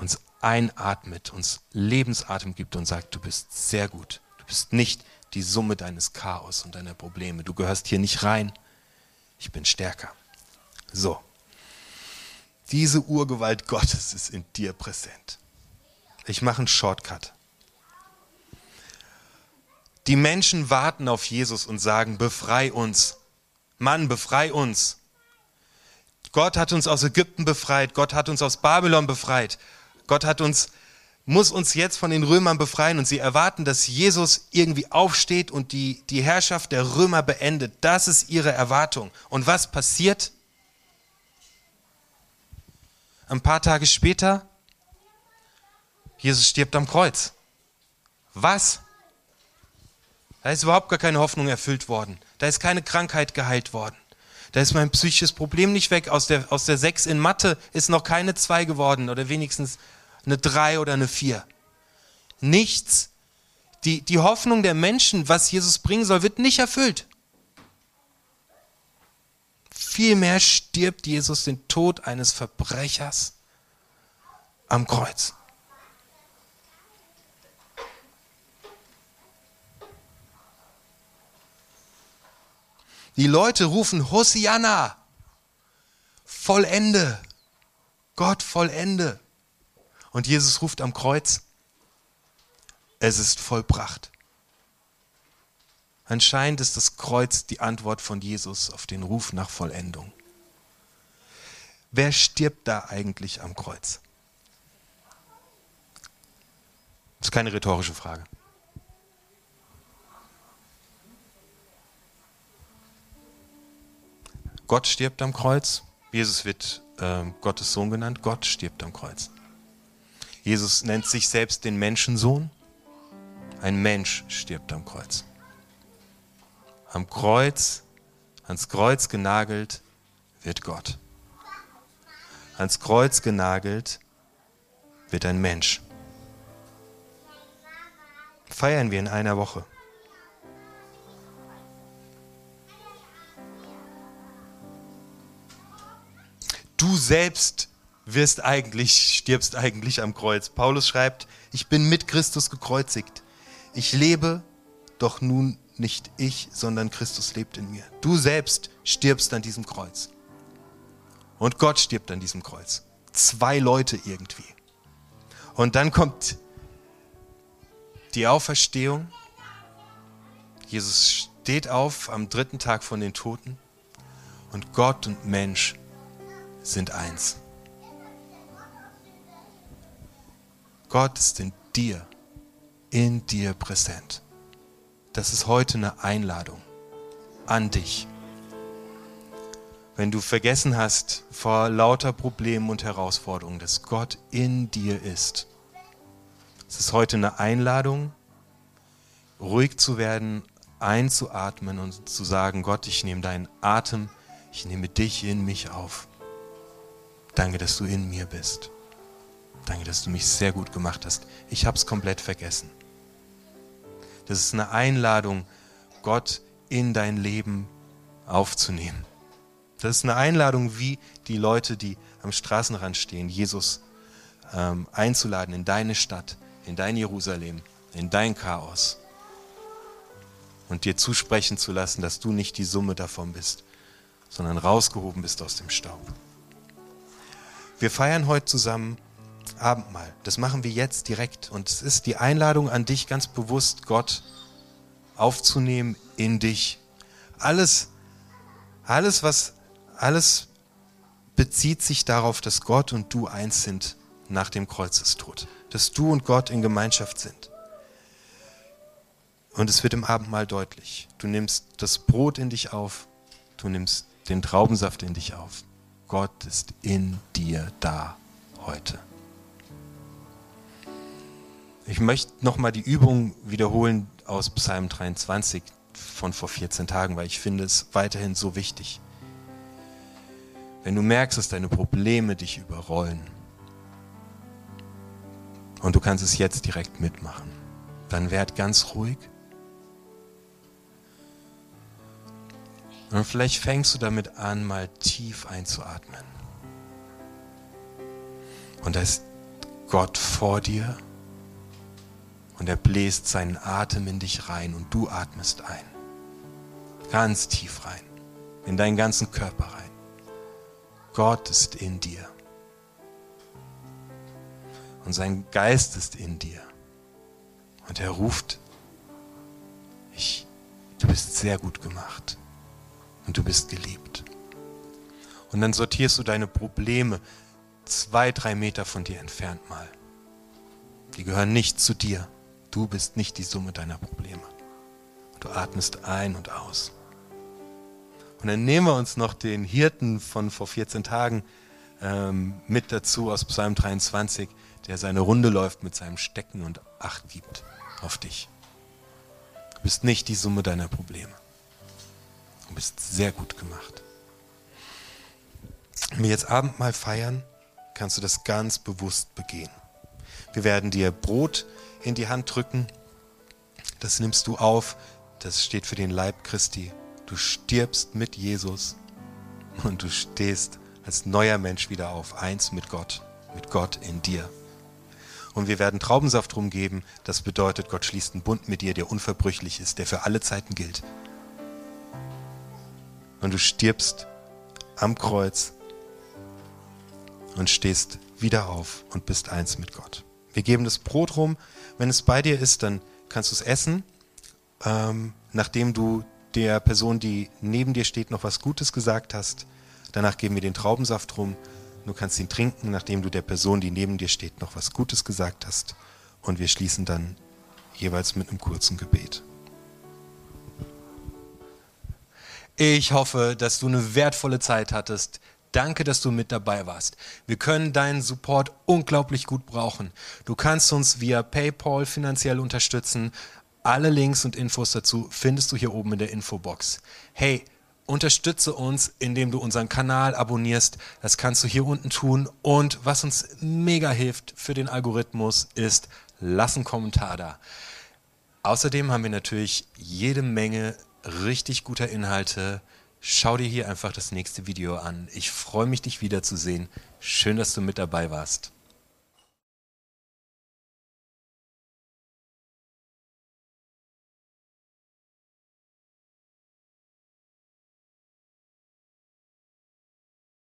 uns 0.00 0.20
einatmet, 0.40 1.30
uns 1.30 1.60
Lebensatem 1.72 2.54
gibt 2.54 2.76
und 2.76 2.86
sagt, 2.86 3.14
du 3.14 3.20
bist 3.20 3.52
sehr 3.68 3.88
gut. 3.88 4.20
Du 4.38 4.44
bist 4.44 4.72
nicht 4.72 5.04
die 5.34 5.42
Summe 5.42 5.76
deines 5.76 6.12
Chaos 6.12 6.64
und 6.64 6.74
deiner 6.74 6.94
Probleme. 6.94 7.44
Du 7.44 7.54
gehörst 7.54 7.88
hier 7.88 7.98
nicht 7.98 8.22
rein. 8.22 8.52
Ich 9.38 9.52
bin 9.52 9.64
stärker. 9.64 10.12
So. 10.92 11.20
Diese 12.70 13.00
Urgewalt 13.00 13.66
Gottes 13.66 14.12
ist 14.12 14.30
in 14.30 14.44
dir 14.54 14.72
präsent. 14.72 15.38
Ich 16.26 16.42
mache 16.42 16.58
einen 16.58 16.68
Shortcut. 16.68 17.32
Die 20.08 20.16
Menschen 20.16 20.70
warten 20.70 21.06
auf 21.06 21.26
Jesus 21.26 21.66
und 21.66 21.80
sagen, 21.80 22.16
befrei 22.16 22.72
uns. 22.72 23.18
Mann, 23.76 24.08
befrei 24.08 24.54
uns. 24.54 25.00
Gott 26.32 26.56
hat 26.56 26.72
uns 26.72 26.86
aus 26.86 27.02
Ägypten 27.02 27.44
befreit. 27.44 27.92
Gott 27.92 28.14
hat 28.14 28.30
uns 28.30 28.40
aus 28.40 28.56
Babylon 28.56 29.06
befreit. 29.06 29.58
Gott 30.06 30.24
hat 30.24 30.40
uns, 30.40 30.70
muss 31.26 31.50
uns 31.50 31.74
jetzt 31.74 31.98
von 31.98 32.10
den 32.10 32.22
Römern 32.22 32.56
befreien 32.56 32.98
und 32.98 33.04
sie 33.04 33.18
erwarten, 33.18 33.66
dass 33.66 33.86
Jesus 33.86 34.48
irgendwie 34.50 34.90
aufsteht 34.90 35.50
und 35.50 35.72
die, 35.72 36.02
die 36.08 36.22
Herrschaft 36.22 36.72
der 36.72 36.96
Römer 36.96 37.22
beendet. 37.22 37.74
Das 37.82 38.08
ist 38.08 38.30
ihre 38.30 38.52
Erwartung. 38.52 39.10
Und 39.28 39.46
was 39.46 39.70
passiert? 39.70 40.32
Ein 43.26 43.42
paar 43.42 43.60
Tage 43.60 43.84
später, 43.84 44.48
Jesus 46.16 46.48
stirbt 46.48 46.74
am 46.74 46.86
Kreuz. 46.86 47.34
Was? 48.32 48.80
Da 50.42 50.50
ist 50.50 50.62
überhaupt 50.62 50.88
gar 50.88 50.98
keine 50.98 51.18
Hoffnung 51.18 51.48
erfüllt 51.48 51.88
worden. 51.88 52.18
Da 52.38 52.46
ist 52.46 52.60
keine 52.60 52.82
Krankheit 52.82 53.34
geheilt 53.34 53.72
worden. 53.72 53.96
Da 54.52 54.60
ist 54.60 54.72
mein 54.72 54.90
psychisches 54.90 55.32
Problem 55.32 55.72
nicht 55.72 55.90
weg. 55.90 56.08
Aus 56.08 56.26
der, 56.26 56.50
aus 56.52 56.64
der 56.64 56.78
6 56.78 57.06
in 57.06 57.18
Mathe 57.18 57.58
ist 57.72 57.90
noch 57.90 58.02
keine 58.02 58.34
2 58.34 58.64
geworden 58.64 59.10
oder 59.10 59.28
wenigstens 59.28 59.78
eine 60.24 60.38
3 60.38 60.80
oder 60.80 60.94
eine 60.94 61.08
4. 61.08 61.44
Nichts. 62.40 63.10
Die, 63.84 64.00
die 64.00 64.18
Hoffnung 64.18 64.62
der 64.62 64.74
Menschen, 64.74 65.28
was 65.28 65.50
Jesus 65.50 65.78
bringen 65.78 66.04
soll, 66.04 66.22
wird 66.22 66.38
nicht 66.38 66.58
erfüllt. 66.58 67.06
Vielmehr 69.70 70.40
stirbt 70.40 71.06
Jesus 71.06 71.44
den 71.44 71.66
Tod 71.68 72.04
eines 72.04 72.32
Verbrechers 72.32 73.34
am 74.68 74.86
Kreuz. 74.86 75.34
Die 83.18 83.26
Leute 83.26 83.64
rufen 83.64 84.12
Hosianna, 84.12 84.96
vollende, 86.24 87.20
Gott 88.14 88.44
vollende. 88.44 89.18
Und 90.12 90.28
Jesus 90.28 90.62
ruft 90.62 90.80
am 90.80 90.94
Kreuz, 90.94 91.42
es 93.00 93.18
ist 93.18 93.40
vollbracht. 93.40 94.12
Anscheinend 96.04 96.60
ist 96.60 96.76
das 96.76 96.96
Kreuz 96.96 97.44
die 97.44 97.58
Antwort 97.58 98.00
von 98.00 98.20
Jesus 98.20 98.70
auf 98.70 98.86
den 98.86 99.02
Ruf 99.02 99.32
nach 99.32 99.50
Vollendung. 99.50 100.12
Wer 101.90 102.12
stirbt 102.12 102.68
da 102.68 102.84
eigentlich 102.88 103.42
am 103.42 103.56
Kreuz? 103.56 103.98
Das 107.18 107.26
ist 107.26 107.32
keine 107.32 107.52
rhetorische 107.52 107.94
Frage. 107.94 108.22
Gott 114.68 114.86
stirbt 114.86 115.22
am 115.22 115.32
Kreuz. 115.32 115.82
Jesus 116.12 116.44
wird 116.44 116.82
äh, 116.98 117.24
Gottes 117.40 117.72
Sohn 117.72 117.90
genannt. 117.90 118.20
Gott 118.20 118.44
stirbt 118.44 118.82
am 118.82 118.92
Kreuz. 118.92 119.30
Jesus 120.44 120.84
nennt 120.84 121.06
sich 121.06 121.26
selbst 121.26 121.64
den 121.64 121.78
Menschensohn. 121.78 122.50
Ein 123.62 123.80
Mensch 123.80 124.24
stirbt 124.28 124.70
am 124.74 124.84
Kreuz. 124.84 125.24
Am 126.90 127.08
Kreuz, 127.08 127.82
ans 128.46 128.68
Kreuz 128.68 129.08
genagelt 129.08 129.82
wird 130.42 130.60
Gott. 130.60 130.98
Ans 132.58 132.78
Kreuz 132.78 133.22
genagelt 133.22 134.00
wird 135.08 135.24
ein 135.24 135.40
Mensch. 135.40 135.80
Feiern 138.50 138.90
wir 138.90 138.98
in 138.98 139.08
einer 139.08 139.38
Woche. 139.38 139.64
Du 146.78 146.96
selbst 146.96 147.68
wirst 148.06 148.42
eigentlich, 148.42 149.18
stirbst 149.18 149.54
eigentlich 149.54 150.00
am 150.00 150.14
Kreuz. 150.14 150.48
Paulus 150.48 150.88
schreibt, 150.88 151.28
ich 151.52 151.66
bin 151.66 151.88
mit 151.90 152.08
Christus 152.08 152.48
gekreuzigt. 152.48 153.22
Ich 153.74 153.92
lebe, 153.92 154.42
doch 154.98 155.20
nun 155.20 155.58
nicht 155.76 156.10
ich, 156.16 156.48
sondern 156.50 156.90
Christus 156.90 157.34
lebt 157.34 157.58
in 157.58 157.70
mir. 157.70 157.84
Du 158.00 158.16
selbst 158.16 158.70
stirbst 158.82 159.34
an 159.34 159.42
diesem 159.42 159.66
Kreuz. 159.66 160.08
Und 161.38 161.58
Gott 161.58 161.78
stirbt 161.78 162.10
an 162.10 162.18
diesem 162.18 162.42
Kreuz. 162.42 162.84
Zwei 163.12 163.58
Leute 163.58 163.98
irgendwie. 164.04 164.44
Und 165.54 165.74
dann 165.74 165.92
kommt 165.92 166.38
die 168.14 168.26
Auferstehung. 168.26 169.08
Jesus 170.66 171.28
steht 171.42 171.68
auf 171.68 172.10
am 172.10 172.28
dritten 172.28 172.58
Tag 172.58 172.82
von 172.82 173.00
den 173.00 173.12
Toten. 173.12 173.58
Und 174.50 174.72
Gott 174.72 175.06
und 175.06 175.26
Mensch 175.26 175.74
sind 176.62 176.90
eins. 176.92 177.36
Gott 180.88 181.18
ist 181.18 181.38
in 181.40 181.52
dir, 181.76 182.06
in 182.90 183.26
dir 183.26 183.54
präsent. 183.54 184.22
Das 185.12 185.32
ist 185.32 185.46
heute 185.46 185.78
eine 185.78 186.02
Einladung 186.02 186.60
an 187.46 187.70
dich. 187.70 188.06
Wenn 189.96 190.10
du 190.10 190.20
vergessen 190.20 190.76
hast 190.76 191.24
vor 191.30 191.68
lauter 191.68 192.12
Problemen 192.12 192.70
und 192.70 192.84
Herausforderungen, 192.84 193.58
dass 193.58 193.82
Gott 193.82 194.18
in 194.30 194.70
dir 194.70 195.02
ist. 195.02 195.48
Es 196.68 196.80
ist 196.80 196.92
heute 196.92 197.16
eine 197.16 197.38
Einladung, 197.38 198.12
ruhig 199.40 199.78
zu 199.78 199.98
werden, 199.98 200.42
einzuatmen 200.78 201.78
und 201.78 202.08
zu 202.08 202.24
sagen, 202.24 202.62
Gott, 202.62 202.86
ich 202.86 203.04
nehme 203.04 203.20
deinen 203.20 203.48
Atem, 203.60 204.08
ich 204.52 204.66
nehme 204.66 204.88
dich 204.88 205.24
in 205.24 205.44
mich 205.44 205.70
auf. 205.70 206.07
Danke, 207.38 207.58
dass 207.58 207.76
du 207.76 207.84
in 207.84 208.10
mir 208.10 208.26
bist. 208.26 208.68
Danke, 209.64 209.84
dass 209.84 210.02
du 210.02 210.10
mich 210.10 210.26
sehr 210.26 210.50
gut 210.50 210.72
gemacht 210.72 211.06
hast. 211.06 211.24
Ich 211.48 211.66
habe 211.66 211.76
es 211.76 211.86
komplett 211.86 212.20
vergessen. 212.20 212.68
Das 214.26 214.40
ist 214.40 214.54
eine 214.54 214.72
Einladung, 214.72 215.46
Gott 216.02 216.40
in 216.68 216.92
dein 216.94 217.16
Leben 217.16 217.68
aufzunehmen. 218.26 219.04
Das 219.78 219.98
ist 219.98 220.02
eine 220.02 220.16
Einladung, 220.16 220.80
wie 220.80 220.98
die 221.28 221.36
Leute, 221.36 221.76
die 221.76 221.96
am 222.24 222.32
Straßenrand 222.32 222.96
stehen, 222.96 223.28
Jesus 223.28 223.82
ähm, 224.52 224.88
einzuladen 224.90 225.54
in 225.54 225.64
deine 225.64 225.94
Stadt, 225.94 226.38
in 226.66 226.74
dein 226.74 226.96
Jerusalem, 226.96 227.62
in 227.94 228.10
dein 228.10 228.34
Chaos 228.34 228.98
und 230.68 230.84
dir 230.84 230.96
zusprechen 230.96 231.56
zu 231.56 231.70
lassen, 231.70 232.02
dass 232.02 232.18
du 232.18 232.32
nicht 232.32 232.58
die 232.58 232.64
Summe 232.64 232.96
davon 232.96 233.32
bist, 233.32 233.62
sondern 234.28 234.58
rausgehoben 234.58 235.22
bist 235.22 235.40
aus 235.40 235.54
dem 235.54 235.70
Staub. 235.70 236.00
Wir 237.78 237.90
feiern 237.90 238.26
heute 238.26 238.46
zusammen 238.46 238.98
Abendmahl. 239.58 240.12
Das 240.24 240.38
machen 240.38 240.64
wir 240.64 240.70
jetzt 240.70 241.08
direkt. 241.08 241.50
Und 241.50 241.68
es 241.68 241.82
ist 241.82 242.06
die 242.06 242.16
Einladung 242.16 242.68
an 242.68 242.84
dich 242.84 243.06
ganz 243.06 243.26
bewusst, 243.28 243.86
Gott 243.86 244.22
aufzunehmen 245.16 245.96
in 246.16 246.38
dich. 246.40 246.80
Alles, 247.38 247.88
alles, 248.84 249.22
was, 249.22 249.54
alles 249.96 250.48
bezieht 251.36 251.82
sich 251.82 252.04
darauf, 252.04 252.40
dass 252.40 252.62
Gott 252.62 252.92
und 252.92 253.14
du 253.14 253.28
eins 253.28 253.62
sind 253.62 253.96
nach 254.28 254.50
dem 254.50 254.66
Kreuzestod. 254.66 255.46
Dass 255.70 255.92
du 255.92 256.10
und 256.10 256.24
Gott 256.24 256.50
in 256.50 256.62
Gemeinschaft 256.62 257.20
sind. 257.20 257.50
Und 259.52 259.70
es 259.70 259.82
wird 259.82 259.94
im 259.94 260.04
Abendmahl 260.04 260.46
deutlich. 260.46 261.08
Du 261.18 261.26
nimmst 261.26 261.66
das 261.78 261.98
Brot 261.98 262.38
in 262.38 262.50
dich 262.50 262.72
auf, 262.72 263.08
du 263.56 263.68
nimmst 263.68 264.06
den 264.28 264.42
Traubensaft 264.42 265.02
in 265.02 265.14
dich 265.14 265.34
auf. 265.34 265.64
Gott 266.08 266.46
ist 266.46 266.72
in 266.80 267.18
dir 267.36 267.70
da 267.80 268.16
heute. 268.64 268.98
Ich 271.86 272.00
möchte 272.00 272.32
nochmal 272.40 272.72
die 272.72 272.80
Übung 272.80 273.34
wiederholen 273.44 274.08
aus 274.24 274.48
Psalm 274.48 274.88
23 274.88 275.62
von 275.92 276.32
vor 276.32 276.48
14 276.48 276.86
Tagen, 276.86 277.16
weil 277.16 277.26
ich 277.26 277.38
finde 277.38 277.64
es 277.64 277.88
weiterhin 277.92 278.34
so 278.34 278.56
wichtig. 278.56 279.00
Wenn 280.82 280.94
du 280.94 281.02
merkst, 281.02 281.36
dass 281.36 281.50
deine 281.50 281.68
Probleme 281.68 282.36
dich 282.36 282.56
überrollen 282.56 283.20
und 285.82 285.94
du 285.94 286.00
kannst 286.00 286.24
es 286.24 286.38
jetzt 286.38 286.64
direkt 286.64 287.00
mitmachen, 287.00 287.50
dann 288.08 288.30
werd 288.30 288.56
ganz 288.56 288.94
ruhig 288.94 289.18
Und 293.10 293.24
vielleicht 293.24 293.58
fängst 293.62 293.94
du 293.94 293.98
damit 293.98 294.36
an, 294.36 294.64
mal 294.64 294.88
tief 294.88 295.46
einzuatmen. 295.46 296.22
Und 298.84 298.96
da 298.96 299.00
ist 299.00 299.22
Gott 299.88 300.18
vor 300.18 300.60
dir 300.60 300.96
und 302.58 302.68
er 302.68 302.76
bläst 302.76 303.28
seinen 303.28 303.56
Atem 303.56 304.06
in 304.06 304.18
dich 304.18 304.48
rein 304.48 304.74
und 304.74 304.92
du 304.92 305.08
atmest 305.08 305.62
ein. 305.62 305.84
Ganz 307.10 307.48
tief 307.48 307.86
rein, 307.86 308.02
in 308.66 308.76
deinen 308.76 308.96
ganzen 308.96 309.30
Körper 309.30 309.64
rein. 309.64 309.90
Gott 311.14 311.48
ist 311.48 311.76
in 311.76 312.00
dir. 312.00 312.28
Und 315.06 315.14
sein 315.14 315.46
Geist 315.50 315.96
ist 315.96 316.16
in 316.16 316.38
dir. 316.38 316.60
Und 317.88 317.98
er 317.98 318.10
ruft, 318.10 318.58
ich, 320.14 320.46
du 320.98 321.06
bist 321.06 321.36
sehr 321.36 321.58
gut 321.58 321.80
gemacht 321.80 322.36
und 323.28 323.36
du 323.36 323.44
bist 323.44 323.68
geliebt. 323.68 324.24
Und 325.52 325.60
dann 325.60 325.74
sortierst 325.74 326.18
du 326.18 326.22
deine 326.22 326.46
Probleme 326.46 327.20
zwei, 327.84 328.32
drei 328.32 328.54
Meter 328.54 328.86
von 328.86 329.04
dir 329.04 329.20
entfernt 329.20 329.60
mal. 329.68 329.86
Die 331.16 331.24
gehören 331.24 331.52
nicht 331.52 331.78
zu 331.78 331.94
dir. 331.94 332.26
Du 332.70 332.88
bist 332.88 333.18
nicht 333.18 333.36
die 333.36 333.44
Summe 333.44 333.72
deiner 333.72 333.98
Probleme. 333.98 334.42
Du 335.40 335.50
atmest 335.50 336.04
ein 336.04 336.36
und 336.36 336.50
aus. 336.50 336.92
Und 338.40 338.48
dann 338.48 338.64
nehmen 338.64 338.86
wir 338.86 338.94
uns 338.94 339.18
noch 339.18 339.34
den 339.34 339.62
Hirten 339.62 340.20
von 340.20 340.50
vor 340.50 340.66
14 340.66 341.04
Tagen 341.04 341.44
ähm, 342.00 342.54
mit 342.66 342.92
dazu 342.92 343.30
aus 343.30 343.44
Psalm 343.44 343.74
23, 343.74 344.48
der 344.86 344.96
seine 344.96 345.20
Runde 345.20 345.50
läuft 345.50 345.82
mit 345.82 345.94
seinem 345.94 346.16
Stecken 346.16 346.64
und 346.64 346.80
Acht 346.98 347.28
gibt 347.28 347.62
auf 348.00 348.16
dich. 348.16 348.48
Du 349.74 349.82
bist 349.82 350.02
nicht 350.02 350.28
die 350.28 350.34
Summe 350.34 350.62
deiner 350.62 350.88
Probleme. 350.88 351.34
Du 352.68 352.74
bist 352.74 353.00
sehr 353.00 353.32
gut 353.32 353.58
gemacht. 353.58 354.02
Wenn 356.10 356.22
wir 356.22 356.30
jetzt 356.30 356.48
Abendmahl 356.48 356.92
feiern, 356.92 357.42
kannst 357.94 358.16
du 358.16 358.20
das 358.20 358.44
ganz 358.44 358.78
bewusst 358.78 359.34
begehen. 359.34 359.70
Wir 360.52 360.64
werden 360.64 360.90
dir 360.90 361.10
Brot 361.10 361.66
in 362.02 362.14
die 362.14 362.28
Hand 362.28 362.54
drücken. 362.54 362.86
Das 364.00 364.20
nimmst 364.20 364.46
du 364.46 364.56
auf. 364.56 364.96
Das 365.40 365.64
steht 365.64 365.86
für 365.86 365.96
den 365.96 366.10
Leib 366.10 366.44
Christi. 366.44 366.92
Du 367.26 367.36
stirbst 367.36 368.14
mit 368.14 368.36
Jesus 368.36 368.96
und 369.84 370.02
du 370.02 370.08
stehst 370.08 370.78
als 371.04 371.26
neuer 371.26 371.58
Mensch 371.58 371.90
wieder 371.90 372.10
auf, 372.10 372.36
eins 372.36 372.72
mit 372.72 372.88
Gott, 372.88 373.22
mit 373.54 373.70
Gott 373.70 373.96
in 373.96 374.22
dir. 374.22 374.48
Und 375.54 375.68
wir 375.68 375.78
werden 375.78 376.00
Traubensaft 376.00 376.54
rumgeben. 376.56 377.02
Das 377.24 377.42
bedeutet, 377.42 377.88
Gott 377.88 378.04
schließt 378.04 378.34
einen 378.34 378.42
Bund 378.42 378.68
mit 378.68 378.82
dir, 378.82 378.94
der 378.94 379.10
unverbrüchlich 379.10 379.80
ist, 379.80 379.98
der 379.98 380.06
für 380.06 380.24
alle 380.24 380.40
Zeiten 380.40 380.74
gilt 380.74 381.02
und 383.40 383.52
du 383.52 383.58
stirbst 383.58 384.26
am 384.96 385.14
Kreuz 385.14 385.72
und 387.56 387.70
stehst 387.70 388.18
wieder 388.38 388.68
auf 388.68 389.04
und 389.10 389.26
bist 389.26 389.50
eins 389.50 389.78
mit 389.78 389.92
Gott. 389.92 390.24
Wir 390.52 390.62
geben 390.62 390.84
das 390.84 390.98
Brot 390.98 391.36
rum. 391.36 391.56
Wenn 391.98 392.08
es 392.08 392.22
bei 392.22 392.42
dir 392.42 392.60
ist, 392.60 392.82
dann 392.82 393.00
kannst 393.28 393.50
du 393.50 393.54
es 393.54 393.60
essen, 393.60 394.02
ähm, 394.84 395.32
nachdem 395.52 395.92
du 395.92 396.24
der 396.54 396.80
Person, 396.80 397.20
die 397.20 397.50
neben 397.60 397.92
dir 397.92 398.04
steht, 398.04 398.30
noch 398.30 398.44
was 398.44 398.60
Gutes 398.60 398.92
gesagt 398.92 399.34
hast. 399.34 399.66
Danach 400.12 400.36
geben 400.36 400.54
wir 400.54 400.62
den 400.62 400.74
Traubensaft 400.74 401.36
rum. 401.36 401.56
Du 402.06 402.14
kannst 402.14 402.38
ihn 402.40 402.48
trinken, 402.48 402.90
nachdem 402.90 403.22
du 403.22 403.28
der 403.28 403.42
Person, 403.42 403.80
die 403.80 403.90
neben 403.90 404.16
dir 404.16 404.28
steht, 404.28 404.60
noch 404.60 404.74
was 404.74 404.92
Gutes 404.92 405.24
gesagt 405.24 405.66
hast. 405.66 405.94
Und 406.40 406.58
wir 406.58 406.68
schließen 406.68 407.04
dann 407.04 407.36
jeweils 407.94 408.34
mit 408.34 408.48
einem 408.48 408.58
kurzen 408.58 408.96
Gebet. 408.96 409.42
Ich 412.80 413.10
hoffe, 413.10 413.56
dass 413.58 413.80
du 413.80 413.88
eine 413.88 414.14
wertvolle 414.14 414.60
Zeit 414.60 414.92
hattest. 414.92 415.40
Danke, 415.72 416.04
dass 416.04 416.20
du 416.20 416.30
mit 416.30 416.52
dabei 416.52 416.86
warst. 416.86 417.16
Wir 417.44 417.56
können 417.56 417.92
deinen 417.92 418.22
Support 418.22 418.70
unglaublich 418.86 419.46
gut 419.46 419.66
brauchen. 419.66 420.12
Du 420.44 420.54
kannst 420.54 420.92
uns 420.92 421.18
via 421.18 421.42
PayPal 421.42 422.06
finanziell 422.06 422.60
unterstützen. 422.60 423.32
Alle 423.82 424.10
Links 424.10 424.44
und 424.44 424.54
Infos 424.54 424.92
dazu 424.92 425.26
findest 425.28 425.72
du 425.72 425.76
hier 425.76 425.92
oben 425.92 426.12
in 426.12 426.20
der 426.20 426.30
Infobox. 426.30 427.00
Hey, 427.32 427.64
unterstütze 428.06 428.72
uns, 428.72 429.12
indem 429.18 429.50
du 429.50 429.58
unseren 429.58 429.88
Kanal 429.88 430.36
abonnierst. 430.36 430.98
Das 431.20 431.36
kannst 431.36 431.64
du 431.64 431.66
hier 431.66 431.84
unten 431.84 432.10
tun. 432.10 432.48
Und 432.62 433.00
was 433.02 433.24
uns 433.24 433.56
mega 433.58 434.10
hilft 434.10 434.54
für 434.54 434.74
den 434.74 434.88
Algorithmus 434.88 435.66
ist, 435.74 436.08
lass 436.38 436.76
einen 436.76 436.84
Kommentar 436.84 437.36
da. 437.36 437.58
Außerdem 438.62 439.10
haben 439.10 439.24
wir 439.24 439.30
natürlich 439.30 439.88
jede 439.96 440.42
Menge 440.42 440.94
richtig 441.28 441.84
guter 441.84 442.08
Inhalte. 442.08 442.80
Schau 443.20 443.56
dir 443.56 443.66
hier 443.66 443.88
einfach 443.88 444.12
das 444.12 444.32
nächste 444.32 444.66
Video 444.66 444.96
an. 444.96 445.28
Ich 445.32 445.50
freue 445.50 445.86
mich, 445.86 446.02
dich 446.02 446.20
wiederzusehen. 446.20 446.88
Schön, 447.20 447.56
dass 447.56 447.74
du 447.74 447.80
mit 447.80 447.98
dabei 447.98 448.30
warst. 448.30 448.72